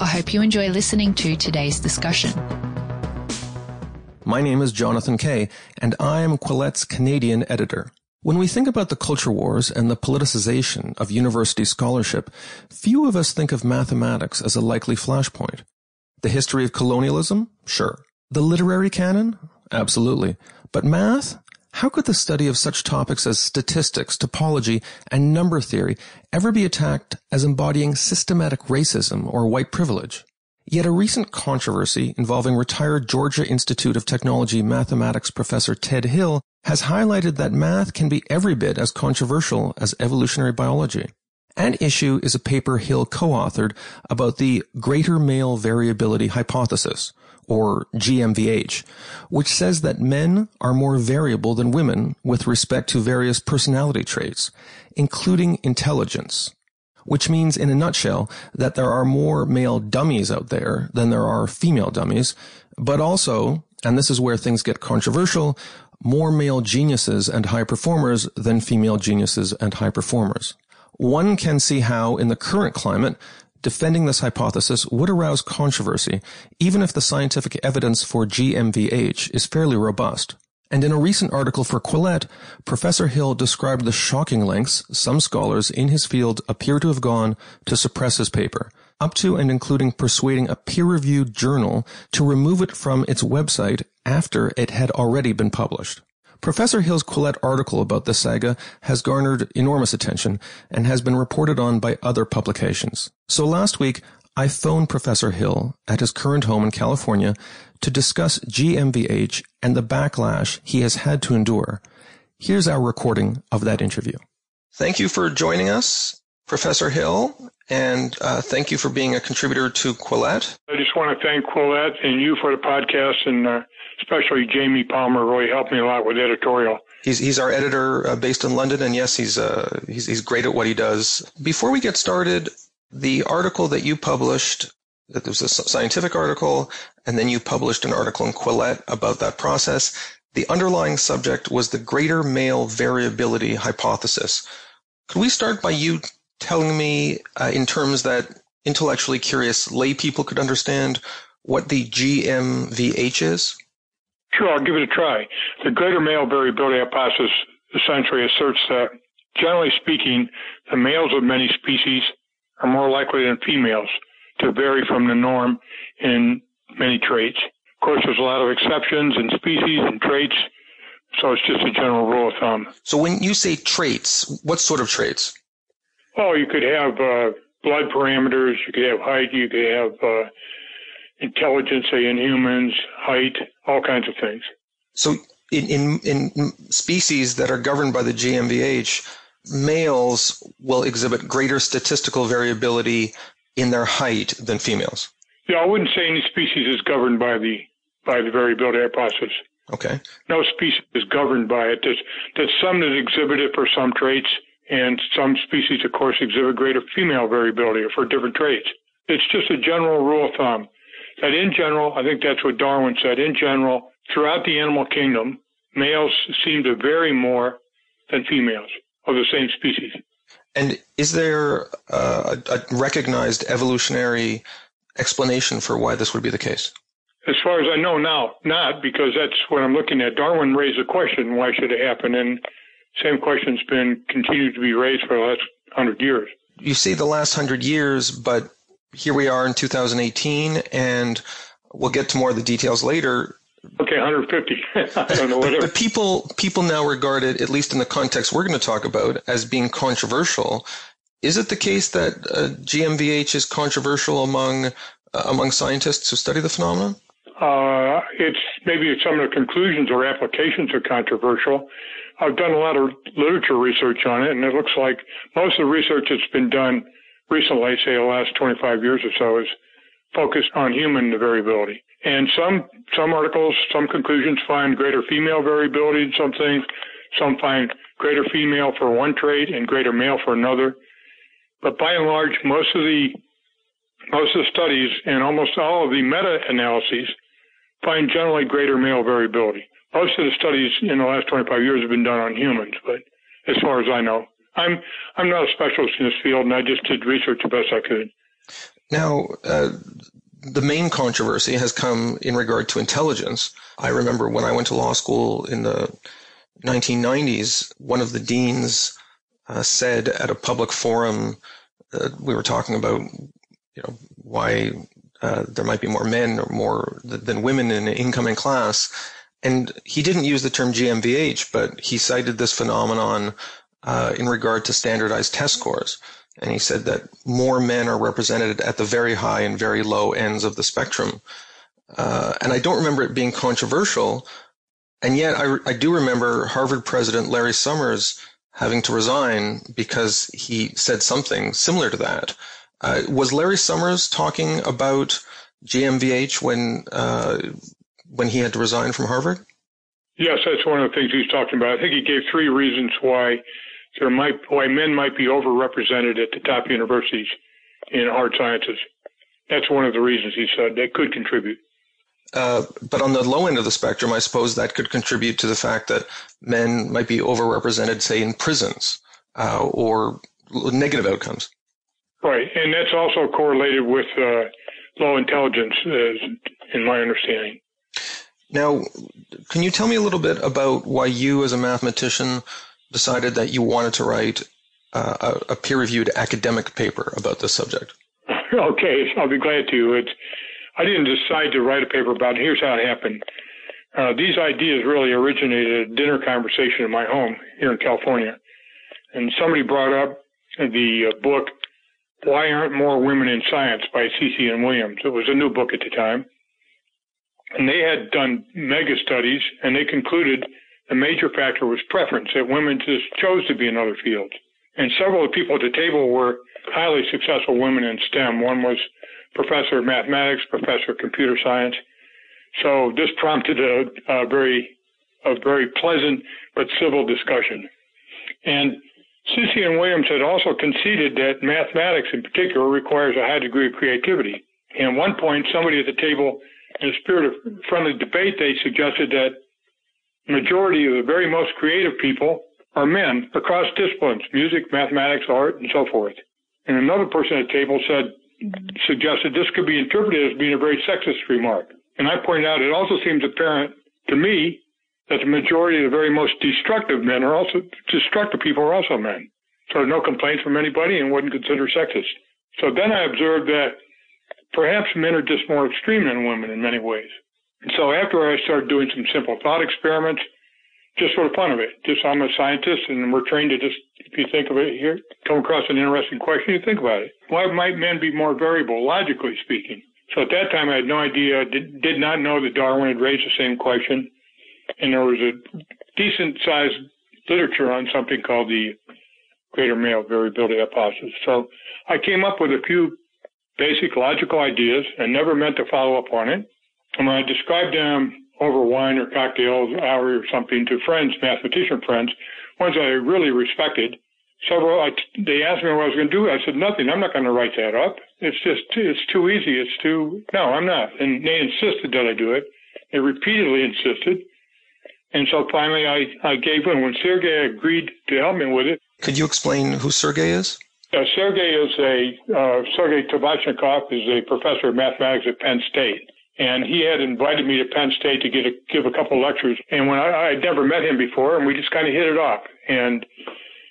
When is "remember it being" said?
332.78-333.32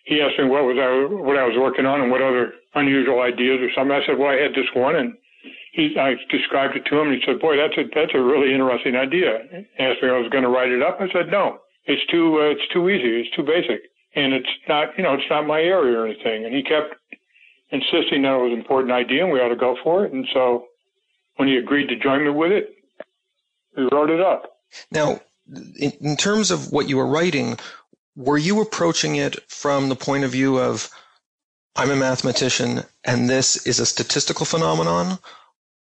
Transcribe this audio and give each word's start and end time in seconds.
he 0.05 0.21
asked 0.21 0.37
me 0.37 0.45
what 0.45 0.65
was 0.65 0.77
I 0.77 0.89
what 1.09 1.37
I 1.37 1.45
was 1.45 1.57
working 1.57 1.85
on 1.85 2.01
and 2.01 2.11
what 2.11 2.21
other 2.21 2.53
unusual 2.75 3.21
ideas 3.21 3.59
or 3.61 3.69
something. 3.73 3.95
I 3.95 4.05
said, 4.05 4.17
well, 4.17 4.29
I 4.29 4.41
had 4.41 4.53
this 4.53 4.69
one, 4.73 4.95
and 4.95 5.13
he 5.73 5.97
I 5.97 6.15
described 6.29 6.75
it 6.77 6.85
to 6.85 6.99
him, 6.99 7.09
and 7.09 7.17
he 7.17 7.25
said, 7.25 7.41
boy, 7.41 7.57
that's 7.57 7.77
a 7.77 7.89
that's 7.93 8.13
a 8.13 8.21
really 8.21 8.53
interesting 8.53 8.95
idea. 8.95 9.41
He 9.49 9.81
asked 9.81 10.01
me 10.05 10.09
if 10.09 10.13
I 10.13 10.21
was 10.21 10.29
going 10.29 10.45
to 10.45 10.53
write 10.53 10.69
it 10.69 10.85
up. 10.85 11.01
I 11.01 11.09
said, 11.09 11.33
no, 11.33 11.65
it's 11.85 12.05
too 12.11 12.37
uh, 12.37 12.53
it's 12.53 12.67
too 12.73 12.89
easy, 12.89 13.25
it's 13.25 13.35
too 13.35 13.45
basic, 13.45 13.89
and 14.13 14.33
it's 14.37 14.53
not 14.69 14.93
you 14.97 15.03
know 15.03 15.17
it's 15.17 15.29
not 15.29 15.49
my 15.49 15.61
area 15.61 15.97
or 15.97 16.05
anything. 16.05 16.45
And 16.45 16.53
he 16.53 16.61
kept 16.61 17.00
insisting 17.71 18.23
that 18.23 18.33
it 18.33 18.41
was 18.43 18.53
an 18.53 18.59
important 18.59 18.91
idea 18.91 19.23
and 19.23 19.31
we 19.33 19.39
ought 19.39 19.49
to 19.49 19.55
go 19.55 19.77
for 19.83 20.05
it. 20.05 20.13
And 20.13 20.27
so 20.33 20.65
when 21.37 21.47
he 21.47 21.57
agreed 21.57 21.87
to 21.87 21.95
join 21.97 22.23
me 22.23 22.29
with 22.31 22.51
it, 22.51 22.75
we 23.75 23.87
wrote 23.91 24.09
it 24.09 24.21
up. 24.21 24.57
Now, 24.91 25.21
in, 25.79 25.91
in 26.01 26.17
terms 26.17 26.51
of 26.51 26.71
what 26.71 26.89
you 26.89 26.97
were 26.97 27.07
writing, 27.07 27.57
were 28.15 28.37
you 28.37 28.61
approaching 28.61 29.15
it 29.15 29.39
from 29.49 29.89
the 29.89 29.95
point 29.95 30.23
of 30.23 30.31
view 30.31 30.59
of 30.59 30.89
I'm 31.75 31.89
a 31.89 31.95
mathematician 31.95 32.83
and 33.05 33.29
this 33.29 33.65
is 33.65 33.79
a 33.79 33.85
statistical 33.85 34.45
phenomenon? 34.45 35.19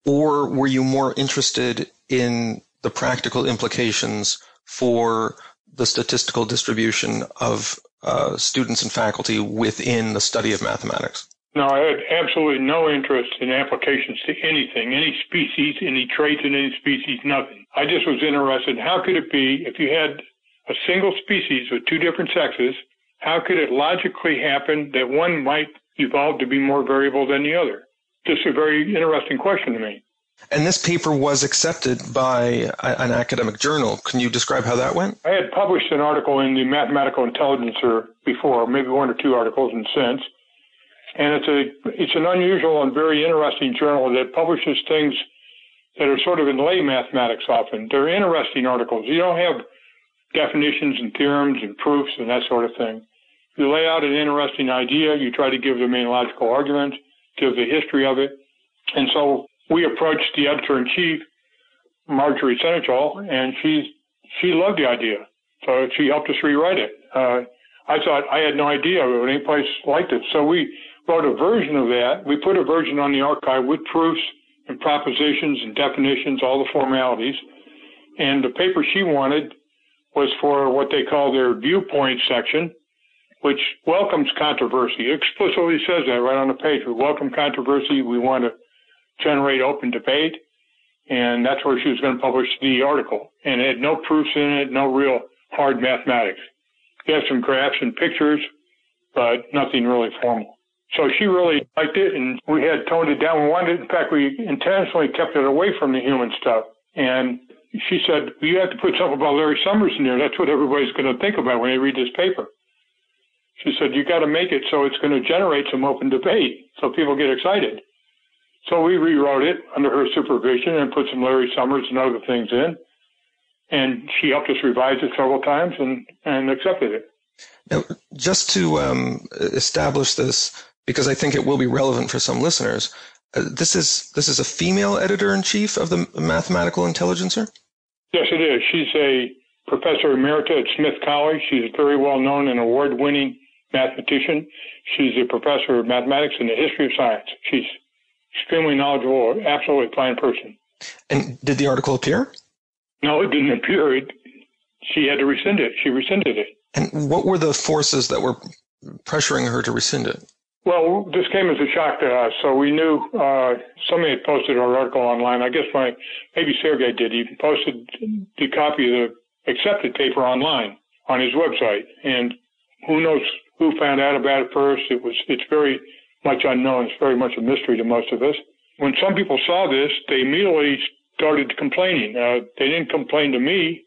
or 0.05 0.49
were 0.49 0.67
you 0.67 0.83
more 0.83 1.13
interested 1.17 1.89
in 2.07 2.61
the 2.81 2.89
practical 2.89 3.45
implications 3.45 4.39
for 4.65 5.35
the 5.75 5.85
statistical 5.85 6.45
distribution 6.45 7.23
of 7.39 7.79
uh, 8.03 8.37
students 8.37 8.81
and 8.81 8.91
faculty 8.91 9.39
within 9.39 10.13
the 10.13 10.21
study 10.21 10.53
of 10.53 10.61
mathematics? 10.61 11.27
No, 11.55 11.67
I 11.67 11.79
had 11.79 11.99
absolutely 12.11 12.63
no 12.63 12.89
interest 12.89 13.31
in 13.41 13.51
applications 13.51 14.19
to 14.27 14.33
anything, 14.41 14.93
any 14.93 15.17
species, 15.25 15.75
any 15.81 16.05
traits 16.05 16.41
in 16.43 16.53
any 16.53 16.75
species, 16.79 17.19
nothing. 17.25 17.65
I 17.75 17.85
just 17.85 18.05
was 18.05 18.21
interested 18.21 18.77
in 18.77 18.83
how 18.83 19.01
could 19.03 19.15
it 19.15 19.31
be 19.31 19.65
if 19.65 19.79
you 19.79 19.89
had 19.89 20.21
a 20.69 20.73
single 20.85 21.13
species 21.23 21.71
with 21.71 21.85
two 21.87 21.97
different 21.97 22.29
sexes, 22.33 22.75
how 23.17 23.39
could 23.45 23.57
it 23.57 23.71
logically 23.71 24.39
happen 24.39 24.91
that 24.93 25.09
one 25.09 25.43
might 25.43 25.67
evolve 25.97 26.39
to 26.39 26.47
be 26.47 26.59
more 26.59 26.83
variable 26.85 27.25
than 27.27 27.43
the 27.43 27.55
other? 27.55 27.83
Just 28.27 28.45
a 28.45 28.53
very 28.53 28.95
interesting 28.95 29.37
question 29.37 29.73
to 29.73 29.79
me. 29.79 30.03
And 30.51 30.65
this 30.65 30.77
paper 30.77 31.11
was 31.11 31.43
accepted 31.43 31.99
by 32.13 32.71
an 32.81 33.11
academic 33.11 33.59
journal. 33.59 33.97
Can 34.05 34.21
you 34.21 34.29
describe 34.29 34.63
how 34.63 34.75
that 34.77 34.95
went? 34.95 35.17
I 35.25 35.31
had 35.31 35.51
published 35.51 35.91
an 35.91 35.99
article 35.99 36.39
in 36.39 36.53
the 36.53 36.63
Mathematical 36.63 37.25
Intelligencer 37.25 38.07
before, 38.25 38.65
maybe 38.67 38.87
one 38.87 39.09
or 39.09 39.15
two 39.15 39.33
articles 39.33 39.73
and 39.73 39.85
since. 39.93 40.21
And 41.15 41.33
it's 41.33 41.47
a 41.47 41.91
it's 42.01 42.15
an 42.15 42.25
unusual 42.25 42.83
and 42.83 42.93
very 42.93 43.25
interesting 43.25 43.75
journal 43.77 44.13
that 44.13 44.33
publishes 44.33 44.77
things 44.87 45.13
that 45.97 46.07
are 46.07 46.19
sort 46.23 46.39
of 46.39 46.47
in 46.47 46.57
lay 46.57 46.81
mathematics 46.81 47.43
often. 47.49 47.87
They're 47.89 48.07
interesting 48.07 48.65
articles. 48.65 49.05
You 49.07 49.17
don't 49.17 49.37
have 49.37 49.65
definitions 50.33 50.97
and 50.99 51.13
theorems 51.17 51.57
and 51.61 51.75
proofs 51.77 52.11
and 52.19 52.29
that 52.29 52.43
sort 52.47 52.65
of 52.65 52.71
thing. 52.77 53.01
You 53.57 53.73
lay 53.73 53.87
out 53.87 54.03
an 54.03 54.13
interesting 54.13 54.69
idea, 54.69 55.15
you 55.15 55.31
try 55.31 55.49
to 55.49 55.57
give 55.57 55.79
the 55.79 55.87
main 55.87 56.07
logical 56.07 56.49
argument, 56.49 56.93
give 57.37 57.55
the 57.55 57.65
history 57.65 58.05
of 58.05 58.17
it. 58.17 58.31
And 58.95 59.09
so 59.13 59.47
we 59.69 59.85
approached 59.85 60.31
the 60.37 60.47
editor 60.47 60.77
in 60.77 60.87
chief, 60.95 61.19
Marjorie 62.07 62.59
Senechal, 62.63 63.27
and 63.29 63.53
she 63.61 63.95
she 64.39 64.53
loved 64.53 64.79
the 64.79 64.87
idea. 64.87 65.27
So 65.65 65.87
she 65.97 66.07
helped 66.07 66.29
us 66.29 66.35
rewrite 66.43 66.77
it. 66.77 66.91
Uh, 67.13 67.41
I 67.87 67.97
thought 68.05 68.23
I 68.31 68.39
had 68.39 68.55
no 68.55 68.67
idea 68.67 69.03
of 69.03 69.27
any 69.27 69.39
place 69.39 69.65
like 69.85 70.09
this. 70.09 70.21
So 70.31 70.45
we 70.45 70.71
wrote 71.09 71.25
a 71.25 71.33
version 71.33 71.75
of 71.75 71.87
that. 71.87 72.21
We 72.25 72.37
put 72.37 72.55
a 72.55 72.63
version 72.63 72.99
on 72.99 73.11
the 73.11 73.17
arXiv 73.17 73.67
with 73.67 73.79
proofs 73.91 74.21
and 74.67 74.79
propositions 74.79 75.59
and 75.63 75.75
definitions, 75.75 76.41
all 76.43 76.59
the 76.59 76.69
formalities. 76.71 77.33
And 78.19 78.43
the 78.43 78.49
paper 78.49 78.85
she 78.93 79.01
wanted 79.01 79.53
was 80.15 80.29
for 80.39 80.69
what 80.71 80.89
they 80.91 81.03
call 81.09 81.33
their 81.33 81.55
viewpoint 81.55 82.19
section, 82.29 82.71
which 83.41 83.59
welcomes 83.87 84.27
controversy. 84.37 85.09
It 85.09 85.19
explicitly 85.19 85.79
says 85.87 86.03
that 86.05 86.21
right 86.21 86.37
on 86.37 86.47
the 86.47 86.53
page. 86.53 86.81
We 86.85 86.93
welcome 86.93 87.31
controversy. 87.33 88.03
We 88.03 88.19
want 88.19 88.43
to 88.43 88.51
generate 89.23 89.61
open 89.61 89.89
debate. 89.89 90.35
And 91.09 91.43
that's 91.43 91.65
where 91.65 91.81
she 91.81 91.89
was 91.89 91.99
going 92.01 92.17
to 92.17 92.21
publish 92.21 92.47
the 92.61 92.83
article. 92.83 93.31
And 93.45 93.59
it 93.59 93.67
had 93.67 93.81
no 93.81 93.95
proofs 94.07 94.29
in 94.35 94.61
it, 94.61 94.71
no 94.71 94.93
real 94.93 95.21
hard 95.51 95.81
mathematics. 95.81 96.39
It 97.07 97.15
had 97.15 97.23
some 97.27 97.41
graphs 97.41 97.77
and 97.81 97.95
pictures, 97.95 98.41
but 99.15 99.45
nothing 99.51 99.85
really 99.85 100.09
formal. 100.21 100.58
So 100.97 101.09
she 101.17 101.25
really 101.25 101.67
liked 101.77 101.97
it, 101.97 102.15
and 102.15 102.39
we 102.47 102.63
had 102.63 102.87
toned 102.89 103.09
it 103.09 103.21
down. 103.21 103.43
We 103.43 103.49
wanted, 103.49 103.79
in 103.81 103.87
fact, 103.87 104.11
we 104.11 104.33
intentionally 104.39 105.07
kept 105.09 105.35
it 105.35 105.45
away 105.45 105.69
from 105.77 105.93
the 105.93 105.99
human 105.99 106.31
stuff. 106.41 106.65
And 106.95 107.39
she 107.87 108.01
said, 108.07 108.33
"You 108.41 108.57
have 108.57 108.71
to 108.71 108.77
put 108.77 108.97
something 108.97 109.13
about 109.13 109.35
Larry 109.35 109.59
Summers 109.63 109.93
in 109.97 110.03
there. 110.03 110.17
That's 110.17 110.39
what 110.39 110.49
everybody's 110.49 110.91
going 110.93 111.05
to 111.13 111.19
think 111.21 111.37
about 111.37 111.61
when 111.61 111.69
they 111.69 111.77
read 111.77 111.95
this 111.95 112.09
paper." 112.15 112.47
She 113.63 113.75
said, 113.77 113.93
"You 113.93 114.03
got 114.03 114.19
to 114.19 114.27
make 114.27 114.51
it 114.51 114.63
so 114.71 114.85
it's 114.85 114.97
going 114.97 115.13
to 115.13 115.21
generate 115.27 115.67
some 115.69 115.85
open 115.85 116.09
debate, 116.09 116.71
so 116.81 116.89
people 116.89 117.15
get 117.15 117.29
excited." 117.29 117.81
So 118.67 118.81
we 118.81 118.97
rewrote 118.97 119.43
it 119.43 119.57
under 119.75 119.89
her 119.89 120.05
supervision 120.13 120.75
and 120.75 120.91
put 120.91 121.05
some 121.11 121.23
Larry 121.23 121.51
Summers 121.55 121.85
and 121.89 121.97
other 121.97 122.19
things 122.25 122.49
in. 122.51 122.77
And 123.71 124.09
she 124.19 124.29
helped 124.29 124.49
us 124.49 124.57
revise 124.63 124.97
it 125.01 125.11
several 125.15 125.41
times 125.41 125.75
and, 125.79 126.05
and 126.25 126.49
accepted 126.49 126.91
it. 126.91 127.11
Now, 127.71 127.83
just 128.13 128.49
to 128.51 128.79
um, 128.79 129.25
establish 129.39 130.15
this, 130.15 130.51
because 130.89 131.07
I 131.07 131.13
think 131.13 131.35
it 131.35 131.45
will 131.45 131.59
be 131.59 131.67
relevant 131.67 132.09
for 132.09 132.17
some 132.17 132.41
listeners, 132.41 132.91
uh, 133.35 133.43
this 133.51 133.75
is 133.75 134.09
this 134.15 134.27
is 134.27 134.39
a 134.39 134.43
female 134.43 134.97
editor 134.97 135.35
in 135.35 135.43
chief 135.43 135.77
of 135.77 135.91
the 135.91 136.07
Mathematical 136.19 136.87
Intelligencer. 136.87 137.47
Yes, 138.11 138.25
it 138.31 138.41
is. 138.41 138.59
She's 138.71 138.87
a 138.95 139.31
professor 139.67 140.15
emerita 140.15 140.61
at 140.61 140.65
Smith 140.75 140.95
College. 141.05 141.41
She's 141.47 141.65
a 141.71 141.77
very 141.77 141.95
well 141.95 142.19
known 142.19 142.47
and 142.47 142.59
award 142.59 142.99
winning 142.99 143.37
mathematician. 143.71 144.47
She's 144.97 145.13
a 145.23 145.27
professor 145.27 145.77
of 145.77 145.85
mathematics 145.85 146.33
and 146.39 146.49
the 146.49 146.55
history 146.55 146.87
of 146.87 146.91
science. 146.97 147.29
She's 147.51 147.67
extremely 148.33 148.73
knowledgeable, 148.73 149.39
absolutely 149.45 149.93
fine 149.95 150.15
person. 150.15 150.57
And 151.11 151.39
did 151.41 151.59
the 151.59 151.67
article 151.67 151.93
appear? 151.93 152.33
No, 153.03 153.21
it 153.21 153.29
didn't 153.29 153.51
appear. 153.51 153.95
It, 153.95 154.11
she 154.91 155.05
had 155.05 155.19
to 155.19 155.25
rescind 155.27 155.59
it. 155.59 155.73
She 155.83 155.89
rescinded 155.91 156.35
it. 156.35 156.47
And 156.73 157.11
what 157.11 157.25
were 157.25 157.37
the 157.37 157.53
forces 157.53 158.07
that 158.07 158.23
were 158.23 158.37
pressuring 159.05 159.47
her 159.51 159.61
to 159.61 159.71
rescind 159.71 160.07
it? 160.07 160.25
Well, 160.69 161.09
this 161.11 161.25
came 161.33 161.49
as 161.49 161.57
a 161.57 161.65
shock 161.73 161.99
to 162.01 162.05
us. 162.05 162.31
So 162.43 162.53
we 162.53 162.69
knew 162.69 163.01
uh, 163.17 163.57
somebody 163.89 164.13
had 164.13 164.23
posted 164.23 164.55
our 164.55 164.77
article 164.77 165.01
online. 165.01 165.41
I 165.41 165.49
guess 165.49 165.65
my 165.73 165.89
maybe 166.35 166.53
Sergey 166.61 166.93
did. 166.93 167.11
He 167.11 167.25
posted 167.41 167.89
the 168.37 168.49
copy 168.53 168.85
of 168.85 169.09
the 169.09 169.51
accepted 169.51 169.95
paper 169.95 170.21
online 170.21 170.77
on 171.07 171.21
his 171.21 171.33
website, 171.33 171.89
and 172.03 172.35
who 172.85 173.01
knows 173.01 173.21
who 173.57 173.73
found 173.79 173.99
out 173.99 174.15
about 174.15 174.43
it 174.43 174.49
first. 174.53 174.83
It 174.91 175.01
was 175.01 175.15
it's 175.27 175.41
very 175.49 175.79
much 176.23 176.45
unknown. 176.45 176.85
It's 176.85 176.99
very 176.99 177.17
much 177.17 177.31
a 177.35 177.41
mystery 177.41 177.75
to 177.77 177.83
most 177.83 178.13
of 178.13 178.21
us. 178.21 178.35
When 178.77 178.93
some 179.01 179.15
people 179.15 179.39
saw 179.47 179.65
this, 179.65 179.89
they 180.07 180.21
immediately 180.21 180.77
started 181.15 181.57
complaining. 181.57 182.15
Uh, 182.15 182.45
they 182.59 182.69
didn't 182.69 182.91
complain 182.91 183.31
to 183.31 183.39
me, 183.39 183.81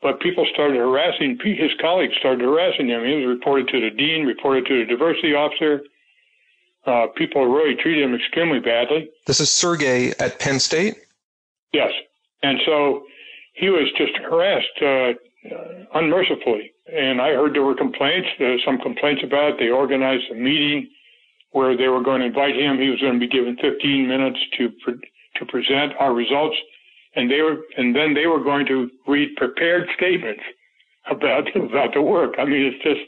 but 0.00 0.20
people 0.20 0.46
started 0.54 0.76
harassing, 0.76 1.40
his 1.42 1.72
colleagues 1.80 2.14
started 2.20 2.42
harassing 2.42 2.86
him. 2.86 3.02
He 3.04 3.16
was 3.16 3.26
reported 3.26 3.66
to 3.74 3.80
the 3.80 3.90
dean, 3.90 4.26
reported 4.26 4.64
to 4.66 4.78
the 4.78 4.86
diversity 4.86 5.34
officer. 5.34 5.82
Uh, 6.86 7.06
people 7.16 7.46
really 7.46 7.74
treated 7.74 8.04
him 8.04 8.14
extremely 8.14 8.60
badly. 8.60 9.08
This 9.26 9.40
is 9.40 9.50
Sergey 9.50 10.10
at 10.18 10.38
Penn 10.38 10.60
State? 10.60 10.96
Yes. 11.72 11.92
And 12.42 12.58
so 12.66 13.04
he 13.54 13.70
was 13.70 13.88
just 13.96 14.12
harassed 14.18 14.82
uh, 14.82 15.12
unmercifully. 15.94 16.72
And 16.92 17.20
I 17.20 17.30
heard 17.30 17.54
there 17.54 17.62
were 17.62 17.74
complaints, 17.74 18.28
uh, 18.38 18.56
some 18.64 18.78
complaints 18.78 19.22
about 19.24 19.52
it. 19.52 19.58
They 19.58 19.70
organized 19.70 20.24
a 20.30 20.34
meeting 20.34 20.90
where 21.52 21.76
they 21.76 21.88
were 21.88 22.02
going 22.02 22.20
to 22.20 22.26
invite 22.26 22.56
him. 22.56 22.78
He 22.78 22.90
was 22.90 23.00
going 23.00 23.14
to 23.14 23.18
be 23.18 23.28
given 23.28 23.56
15 23.56 24.08
minutes 24.08 24.38
to 24.58 24.70
pre- 24.84 25.10
to 25.36 25.46
present 25.46 25.92
our 25.98 26.12
results, 26.12 26.56
and 27.16 27.30
they 27.30 27.40
were 27.40 27.58
and 27.76 27.94
then 27.94 28.14
they 28.14 28.26
were 28.26 28.42
going 28.42 28.66
to 28.66 28.90
read 29.06 29.34
prepared 29.36 29.88
statements 29.96 30.42
about 31.10 31.48
about 31.56 31.94
the 31.94 32.02
work. 32.02 32.34
I 32.38 32.44
mean, 32.44 32.62
it's 32.66 32.82
just 32.82 33.00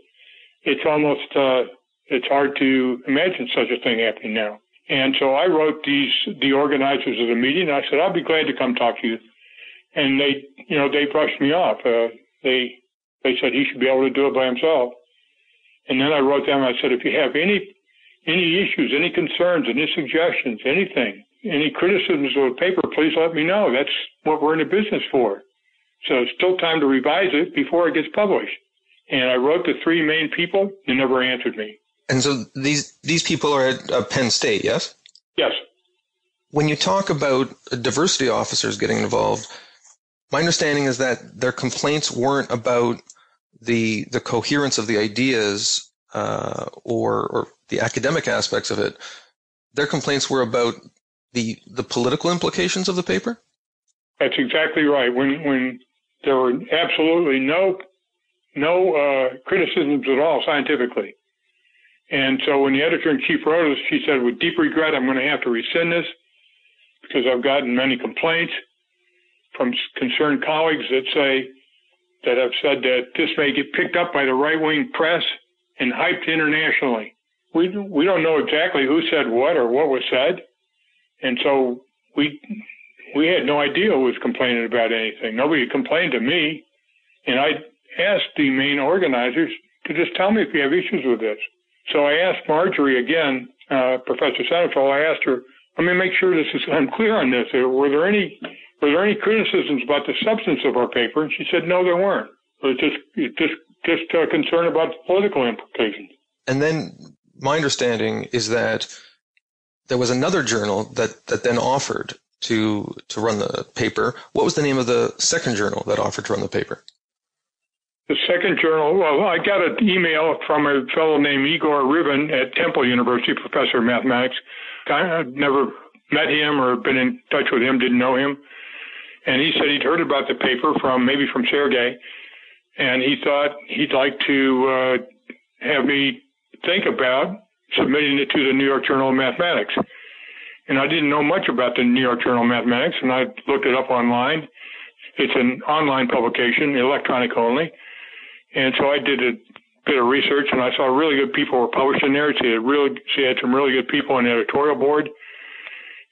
it's 0.62 0.87
almost 0.87 1.28
uh, 1.37 1.64
it's 2.08 2.26
hard 2.28 2.56
to 2.58 3.02
imagine 3.06 3.48
such 3.54 3.70
a 3.70 3.82
thing 3.82 3.98
happening 3.98 4.34
now. 4.34 4.60
And 4.88 5.16
so 5.18 5.34
I 5.34 5.46
wrote 5.46 5.82
these 5.84 6.12
the 6.40 6.52
organizers 6.52 7.18
of 7.20 7.28
the 7.28 7.34
meeting. 7.34 7.70
I 7.70 7.82
said 7.90 7.98
I'll 7.98 8.12
be 8.12 8.22
glad 8.22 8.46
to 8.46 8.56
come 8.56 8.75
talk 8.75 9.00
to 9.00 9.06
you, 9.06 9.18
and 9.94 10.20
they 10.20 10.44
you 10.68 10.78
know 10.78 10.88
they 10.88 11.06
brushed 11.10 11.40
me 11.40 11.52
off. 11.52 11.78
Uh, 11.84 12.14
they 12.44 12.78
they 13.25 13.34
said 13.40 13.52
he 13.52 13.64
should 13.66 13.80
be 13.80 13.88
able 13.88 14.06
to 14.06 14.14
do 14.14 14.28
it 14.28 14.34
by 14.34 14.46
himself. 14.46 14.92
And 15.88 16.00
then 16.00 16.12
I 16.12 16.20
wrote 16.20 16.46
them. 16.46 16.62
I 16.62 16.72
said 16.80 16.92
if 16.92 17.04
you 17.04 17.18
have 17.18 17.34
any 17.34 17.75
any 18.26 18.62
issues, 18.62 18.92
any 18.94 19.10
concerns, 19.10 19.66
any 19.68 19.90
suggestions, 19.94 20.60
anything, 20.64 21.25
any 21.44 21.70
criticisms 21.70 22.36
of 22.36 22.54
the 22.54 22.56
paper, 22.58 22.82
please 22.94 23.12
let 23.18 23.34
me 23.34 23.44
know. 23.44 23.72
That's 23.72 23.90
what 24.22 24.42
we're 24.42 24.54
in 24.54 24.60
the 24.60 24.70
business 24.70 25.02
for. 25.10 25.42
So 26.08 26.22
it's 26.22 26.32
still 26.36 26.56
time 26.58 26.80
to 26.80 26.86
revise 26.86 27.30
it 27.32 27.54
before 27.54 27.88
it 27.88 27.94
gets 27.94 28.08
published. 28.14 28.54
And 29.10 29.30
I 29.30 29.34
wrote 29.34 29.64
to 29.66 29.75
three 29.82 30.02
main 30.02 30.30
people. 30.34 30.70
They 30.86 30.94
never 30.94 31.22
answered 31.22 31.56
me. 31.56 31.78
And 32.08 32.22
so 32.22 32.44
these 32.54 32.96
these 33.02 33.22
people 33.22 33.52
are 33.52 33.66
at 33.66 33.90
uh, 33.90 34.04
Penn 34.04 34.30
State, 34.30 34.64
yes? 34.64 34.94
Yes. 35.36 35.52
When 36.50 36.68
you 36.68 36.76
talk 36.76 37.10
about 37.10 37.54
diversity 37.82 38.28
officers 38.28 38.78
getting 38.78 38.98
involved, 38.98 39.46
my 40.30 40.38
understanding 40.38 40.84
is 40.84 40.98
that 40.98 41.40
their 41.40 41.52
complaints 41.52 42.10
weren't 42.10 42.50
about 42.50 43.00
the 43.60 44.06
the 44.12 44.20
coherence 44.20 44.78
of 44.78 44.86
the 44.86 44.98
ideas 44.98 45.90
uh, 46.14 46.66
or 46.84 47.26
or 47.26 47.48
the 47.68 47.80
academic 47.80 48.28
aspects 48.28 48.70
of 48.70 48.78
it, 48.78 48.96
their 49.75 49.86
complaints 49.86 50.30
were 50.30 50.42
about 50.42 50.75
the 51.32 51.58
the 51.66 51.82
political 51.82 52.30
implications 52.30 52.88
of 52.88 52.96
the 52.96 53.02
paper. 53.02 53.40
That's 54.18 54.34
exactly 54.38 54.84
right. 54.84 55.12
When 55.14 55.42
when 55.44 55.80
there 56.25 56.36
were 56.36 56.52
absolutely 56.72 57.40
no 57.40 57.78
no 58.54 58.94
uh, 58.94 59.36
criticisms 59.44 60.06
at 60.08 60.18
all 60.18 60.42
scientifically, 60.44 61.14
and 62.10 62.40
so 62.46 62.62
when 62.62 62.72
the 62.72 62.82
editor 62.82 63.10
in 63.10 63.20
chief 63.26 63.40
wrote 63.46 63.72
us, 63.72 63.78
she 63.88 64.02
said, 64.06 64.22
"With 64.22 64.38
deep 64.38 64.58
regret, 64.58 64.94
I'm 64.94 65.06
going 65.06 65.18
to 65.18 65.28
have 65.28 65.42
to 65.42 65.50
rescind 65.50 65.92
this 65.92 66.06
because 67.02 67.25
I've 67.26 67.42
gotten 67.42 67.75
many 67.75 67.96
complaints 67.96 68.52
from 69.56 69.72
concerned 69.96 70.44
colleagues 70.44 70.84
that 70.90 71.04
say 71.14 71.48
that 72.25 72.36
have 72.36 72.52
said 72.62 72.82
that 72.82 73.12
this 73.16 73.30
may 73.36 73.52
get 73.52 73.72
picked 73.72 73.96
up 73.96 74.12
by 74.12 74.25
the 74.25 74.34
right 74.34 74.60
wing 74.60 74.90
press 74.92 75.22
and 75.78 75.92
hyped 75.92 76.26
internationally." 76.26 77.16
we 77.56 77.68
we 77.68 78.04
don't 78.04 78.22
know 78.22 78.38
exactly 78.38 78.84
who 78.86 79.00
said 79.10 79.28
what 79.28 79.56
or 79.56 79.66
what 79.66 79.88
was 79.88 80.02
said, 80.10 80.42
and 81.22 81.38
so 81.42 81.80
we 82.16 82.38
we 83.16 83.26
had 83.26 83.46
no 83.46 83.60
idea 83.60 83.90
who 83.90 84.02
was 84.02 84.14
complaining 84.20 84.66
about 84.66 84.92
anything. 84.92 85.34
Nobody 85.34 85.66
complained 85.66 86.12
to 86.12 86.20
me, 86.20 86.64
and 87.26 87.40
I 87.40 87.50
asked 87.98 88.36
the 88.36 88.50
main 88.50 88.78
organizers 88.78 89.50
to 89.86 89.94
just 89.94 90.14
tell 90.16 90.30
me 90.30 90.42
if 90.42 90.52
you 90.52 90.60
have 90.60 90.72
issues 90.72 91.04
with 91.04 91.20
this. 91.20 91.38
So 91.93 92.05
I 92.07 92.14
asked 92.14 92.49
Marjorie 92.49 92.99
again, 93.02 93.49
uh, 93.71 93.99
Professor 94.07 94.43
Senechal. 94.50 94.90
I 94.90 95.00
asked 95.00 95.25
her, 95.25 95.43
let 95.78 95.85
me 95.85 95.93
make 95.95 96.12
sure 96.19 96.35
this 96.35 96.52
is 96.55 96.62
I'm 96.73 96.90
clear 96.90 97.16
on 97.16 97.31
this. 97.31 97.47
Were 97.52 97.88
there 97.88 98.07
any 98.07 98.40
were 98.83 98.90
there 98.90 99.05
any 99.05 99.14
criticisms 99.14 99.83
about 99.85 100.07
the 100.07 100.14
substance 100.25 100.61
of 100.64 100.76
our 100.76 100.88
paper? 100.88 101.23
And 101.23 101.33
she 101.37 101.47
said, 101.50 101.66
no, 101.66 101.85
there 101.85 101.97
weren't. 101.97 102.31
It 102.62 102.78
just 102.78 103.37
just 103.38 103.55
just 103.85 104.14
uh, 104.14 104.26
concern 104.31 104.66
about 104.66 104.88
the 104.88 104.97
political 105.07 105.47
implications. 105.47 106.11
And 106.47 106.62
then 106.62 106.97
my 107.40 107.57
understanding 107.57 108.25
is 108.33 108.49
that 108.49 108.88
there 109.88 109.99
was 109.99 110.11
another 110.11 110.43
journal 110.43 110.85
that, 110.95 111.26
that 111.26 111.45
then 111.45 111.59
offered 111.59 112.14
to 112.40 112.95
to 113.09 113.21
run 113.21 113.38
the 113.38 113.66
paper. 113.75 114.14
What 114.33 114.45
was 114.45 114.55
the 114.55 114.62
name 114.62 114.78
of 114.78 114.87
the 114.87 115.14
second 115.19 115.57
journal 115.57 115.85
that 115.87 115.99
offered 115.99 116.26
to 116.26 116.33
run 116.33 116.43
the 116.43 116.49
paper? 116.49 116.85
The 118.08 118.16
second 118.28 118.58
journal, 118.62 118.96
well, 118.96 119.26
I 119.26 119.38
got 119.38 119.66
an 119.66 119.76
email 119.82 120.38
from 120.46 120.66
a 120.66 120.86
fellow 120.94 121.18
named 121.18 121.46
Igor 121.46 121.82
Rivin 121.82 122.30
at 122.30 122.54
Temple 122.54 122.86
University, 122.86 123.34
professor 123.34 123.78
of 123.78 123.84
mathematics. 123.84 124.36
I 124.86 125.25
never 125.26 125.66
met 126.12 126.28
him 126.28 126.60
or 126.60 126.76
been 126.76 126.96
in 126.96 127.20
touch 127.32 127.46
with 127.50 127.62
him, 127.62 127.80
didn't 127.80 127.98
know 127.98 128.14
him. 128.14 128.38
And 129.26 129.42
he 129.42 129.52
said 129.58 129.68
he'd 129.68 129.82
heard 129.82 130.00
about 130.00 130.28
the 130.28 130.34
paper 130.34 130.72
from 130.80 131.04
maybe 131.04 131.26
from 131.32 131.44
Sergey, 131.50 131.96
and 132.78 133.02
he 133.02 133.16
thought 133.25 133.50
he'd 133.66 133.92
like 133.92 134.14
to 134.28 134.68
uh, 134.68 134.96
have 135.66 135.84
me 135.84 136.22
think 136.64 136.84
about 136.86 137.42
submitting 137.76 138.18
it 138.18 138.30
to 138.30 138.46
the 138.46 138.52
New 138.52 138.64
York 138.64 138.86
Journal 138.86 139.08
of 139.08 139.16
Mathematics. 139.16 139.75
And 140.68 140.78
I 140.78 140.86
didn't 140.86 141.10
know 141.10 141.25
much 141.25 141.48
about 141.48 141.75
the 141.75 141.82
New 141.82 142.00
York 142.00 142.22
Journal 142.22 142.42
of 142.42 142.48
Mathematics, 142.48 142.96
and 143.02 143.10
I 143.10 143.25
looked 143.48 143.66
it 143.66 143.75
up 143.75 143.90
online. 143.90 144.46
It's 145.18 145.32
an 145.34 145.60
online 145.62 146.06
publication, 146.06 146.76
electronic 146.76 147.36
only. 147.36 147.72
And 148.56 148.75
so 148.78 148.88
I 148.90 148.98
did 148.98 149.20
a 149.22 149.32
bit 149.84 149.98
of 150.00 150.06
research, 150.08 150.48
and 150.50 150.60
I 150.60 150.75
saw 150.76 150.88
really 150.88 151.16
good 151.16 151.32
people 151.32 151.60
were 151.60 151.68
published 151.68 152.02
in 152.02 152.12
there. 152.12 152.32
She 152.40 152.48
had 152.50 152.64
really, 152.64 152.96
she 153.14 153.22
had 153.22 153.36
some 153.40 153.54
really 153.54 153.72
good 153.72 153.88
people 153.88 154.16
on 154.16 154.25
the 154.25 154.30
editorial 154.30 154.76
board. 154.76 155.08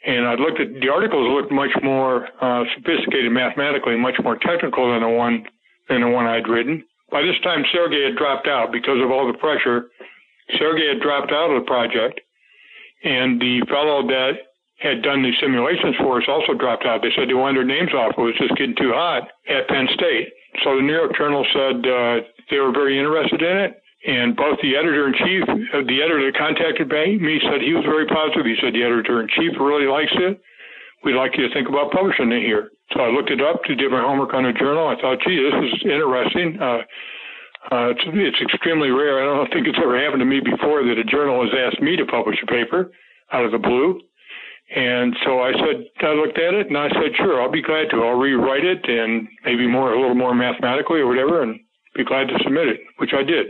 And 0.07 0.29
I 0.29 0.35
looked 0.35 0.61
at 0.61 0.69
the 0.81 0.89
articles 0.93 1.33
looked 1.33 1.51
much 1.51 1.73
more 1.83 2.29
uh, 2.41 2.65
sophisticated 2.77 3.33
mathematically, 3.33 3.97
much 3.97 4.21
more 4.23 4.37
technical 4.37 4.93
than 4.93 5.01
the 5.01 5.09
one 5.09 5.49
than 5.89 6.03
the 6.03 6.09
one 6.09 6.27
I'd 6.27 6.47
written. 6.47 6.85
By 7.11 7.23
this 7.23 7.41
time, 7.43 7.65
Sergey 7.73 8.05
had 8.05 8.17
dropped 8.17 8.47
out 8.47 8.71
because 8.71 9.01
of 9.03 9.11
all 9.11 9.27
the 9.27 9.39
pressure 9.39 9.89
Sergey 10.59 10.89
had 10.89 11.01
dropped 11.01 11.33
out 11.33 11.51
of 11.51 11.63
the 11.63 11.67
project, 11.67 12.21
and 13.03 13.41
the 13.41 13.65
fellow 13.69 14.07
that 14.07 14.33
had 14.79 15.03
done 15.03 15.23
the 15.23 15.33
simulations 15.41 15.97
for 15.97 16.21
us 16.21 16.29
also 16.29 16.53
dropped 16.53 16.85
out. 16.85 17.01
They 17.01 17.13
said 17.17 17.29
they 17.29 17.35
wanted 17.35 17.57
their 17.57 17.65
names 17.65 17.95
off. 17.95 18.15
It 18.19 18.21
was 18.21 18.37
just 18.37 18.57
getting 18.57 18.77
too 18.77 18.93
hot 18.93 19.29
at 19.49 19.69
Penn 19.69 19.89
State. 19.95 20.29
So 20.63 20.77
the 20.77 20.83
New 20.83 20.95
York 20.95 21.17
Journal 21.17 21.45
said 21.53 21.83
uh, 21.83 22.23
they 22.51 22.59
were 22.59 22.73
very 22.73 22.99
interested 22.99 23.43
in 23.43 23.57
it. 23.57 23.81
And 24.07 24.37
both 24.37 24.61
the 24.61 24.77
editor 24.77 25.09
in 25.09 25.15
chief, 25.17 25.43
uh, 25.49 25.81
the 25.89 26.05
editor 26.05 26.29
that 26.29 26.37
contacted 26.37 26.93
me, 26.93 27.41
said 27.41 27.65
he 27.65 27.73
was 27.73 27.89
very 27.89 28.05
positive. 28.05 28.45
He 28.45 28.57
said 28.61 28.77
the 28.77 28.85
editor 28.85 29.25
in 29.25 29.29
chief 29.33 29.57
really 29.59 29.89
likes 29.89 30.13
it. 30.13 30.41
We'd 31.03 31.17
like 31.17 31.37
you 31.37 31.49
to 31.49 31.55
think 31.55 31.69
about 31.69 31.91
publishing 31.91 32.31
it 32.33 32.45
here. 32.45 32.71
So 32.93 33.01
I 33.01 33.09
looked 33.09 33.31
it 33.31 33.41
up 33.41 33.65
to 33.65 33.75
do 33.75 33.89
my 33.89 34.05
homework 34.05 34.35
on 34.35 34.45
the 34.45 34.53
journal. 34.53 34.89
I 34.89 35.01
thought, 35.01 35.25
gee, 35.25 35.41
this 35.41 35.57
is 35.57 35.89
interesting. 35.89 36.61
Uh, 36.61 36.85
uh, 37.73 37.97
it's, 37.97 38.05
it's 38.05 38.41
extremely 38.45 38.91
rare. 38.91 39.25
I 39.25 39.25
don't 39.25 39.49
think 39.53 39.67
it's 39.67 39.81
ever 39.81 39.97
happened 39.97 40.21
to 40.21 40.29
me 40.29 40.41
before 40.41 40.85
that 40.85 41.01
a 41.01 41.05
journal 41.05 41.41
has 41.41 41.53
asked 41.57 41.81
me 41.81 41.97
to 41.97 42.05
publish 42.05 42.37
a 42.43 42.47
paper 42.47 42.93
out 43.33 43.45
of 43.45 43.53
the 43.53 43.59
blue. 43.59 44.01
And 44.75 45.17
so 45.25 45.41
I 45.41 45.53
said, 45.53 45.87
I 46.01 46.13
looked 46.15 46.39
at 46.39 46.55
it 46.55 46.67
and 46.67 46.77
I 46.77 46.89
said, 46.89 47.15
sure, 47.17 47.41
I'll 47.41 47.51
be 47.51 47.63
glad 47.63 47.91
to. 47.91 48.03
I'll 48.03 48.19
rewrite 48.19 48.65
it 48.65 48.89
and 48.89 49.29
maybe 49.45 49.67
more, 49.67 49.93
a 49.93 50.01
little 50.01 50.17
more 50.17 50.35
mathematically 50.35 51.01
or 51.01 51.07
whatever, 51.07 51.43
and 51.43 51.61
be 51.95 52.05
glad 52.05 52.29
to 52.29 52.39
submit 52.43 52.69
it, 52.69 52.81
which 52.99 53.13
I 53.13 53.23
did. 53.23 53.47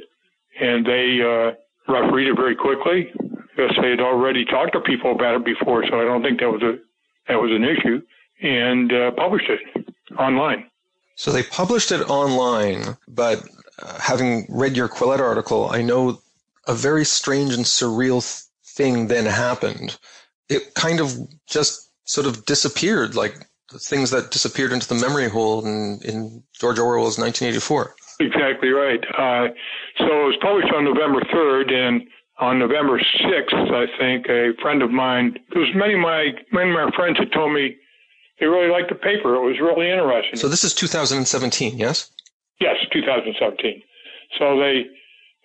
And 0.61 0.85
they 0.87 1.21
uh, 1.23 1.93
refereed 1.93 2.29
it 2.29 2.37
very 2.37 2.57
quickly. 2.57 3.11
Because 3.57 3.77
they 3.81 3.91
had 3.91 4.01
already 4.01 4.45
talked 4.45 4.73
to 4.73 4.81
people 4.81 5.13
about 5.13 5.37
it 5.37 5.45
before, 5.45 5.85
so 5.89 6.01
I 6.01 6.05
don't 6.05 6.23
think 6.25 6.41
that 6.41 6.51
was 6.51 6.61
a 6.61 6.77
that 7.29 7.41
was 7.41 7.53
an 7.53 7.63
issue, 7.63 8.03
and 8.43 8.93
uh, 8.93 9.13
published 9.13 9.49
it 9.49 9.61
online. 10.19 10.69
So 11.15 11.31
they 11.31 11.45
published 11.45 11.93
it 11.93 12.01
online, 12.11 12.97
but 13.07 13.45
uh, 13.81 14.01
having 14.01 14.47
read 14.49 14.77
your 14.77 14.89
Quillette 14.89 15.21
article, 15.21 15.71
I 15.71 15.83
know 15.83 16.21
a 16.67 16.75
very 16.75 17.05
strange 17.05 17.55
and 17.55 17.65
surreal 17.65 18.21
th- 18.23 18.43
thing 18.65 19.07
then 19.07 19.27
happened. 19.27 19.99
It 20.49 20.75
kind 20.75 21.01
of 21.01 21.13
just 21.47 21.91
sort 22.05 22.27
of 22.27 22.45
disappeared, 22.45 23.15
like 23.15 23.35
the 23.73 23.79
things 23.79 24.11
that 24.11 24.31
disappeared 24.31 24.73
into 24.73 24.89
the 24.89 24.95
memory 24.95 25.29
hole 25.29 25.65
in, 25.65 26.01
in 26.05 26.43
George 26.61 26.79
Orwell's 26.79 27.19
1984. 27.19 27.95
Exactly 28.21 28.69
right. 28.69 29.03
Uh, 29.19 29.49
so 29.99 30.05
it 30.05 30.27
was 30.27 30.39
published 30.41 30.73
on 30.73 30.85
November 30.85 31.21
3rd, 31.33 31.73
and 31.73 32.03
on 32.39 32.59
November 32.59 32.99
6th, 32.99 33.55
I 33.55 33.87
think, 33.99 34.27
a 34.29 34.53
friend 34.61 34.83
of 34.83 34.91
mine, 34.91 35.39
because 35.49 35.69
many 35.75 35.95
of 35.95 36.01
my 36.01 36.31
many 36.53 36.71
of 36.71 36.75
my 36.75 36.91
friends 36.97 37.19
had 37.19 37.33
told 37.33 37.53
me 37.53 37.77
they 38.41 38.47
really 38.47 38.71
liked 38.71 38.89
the 38.89 38.97
paper. 38.97 39.35
It 39.35 39.41
was 39.41 39.61
really 39.61 39.91
interesting. 39.91 40.37
So 40.39 40.49
this 40.49 40.65
is 40.65 40.75
2017, 40.75 41.79
yes? 41.79 42.11
Yes, 42.61 42.77
2017. 42.93 43.83
So 44.39 44.59
they 44.59 44.87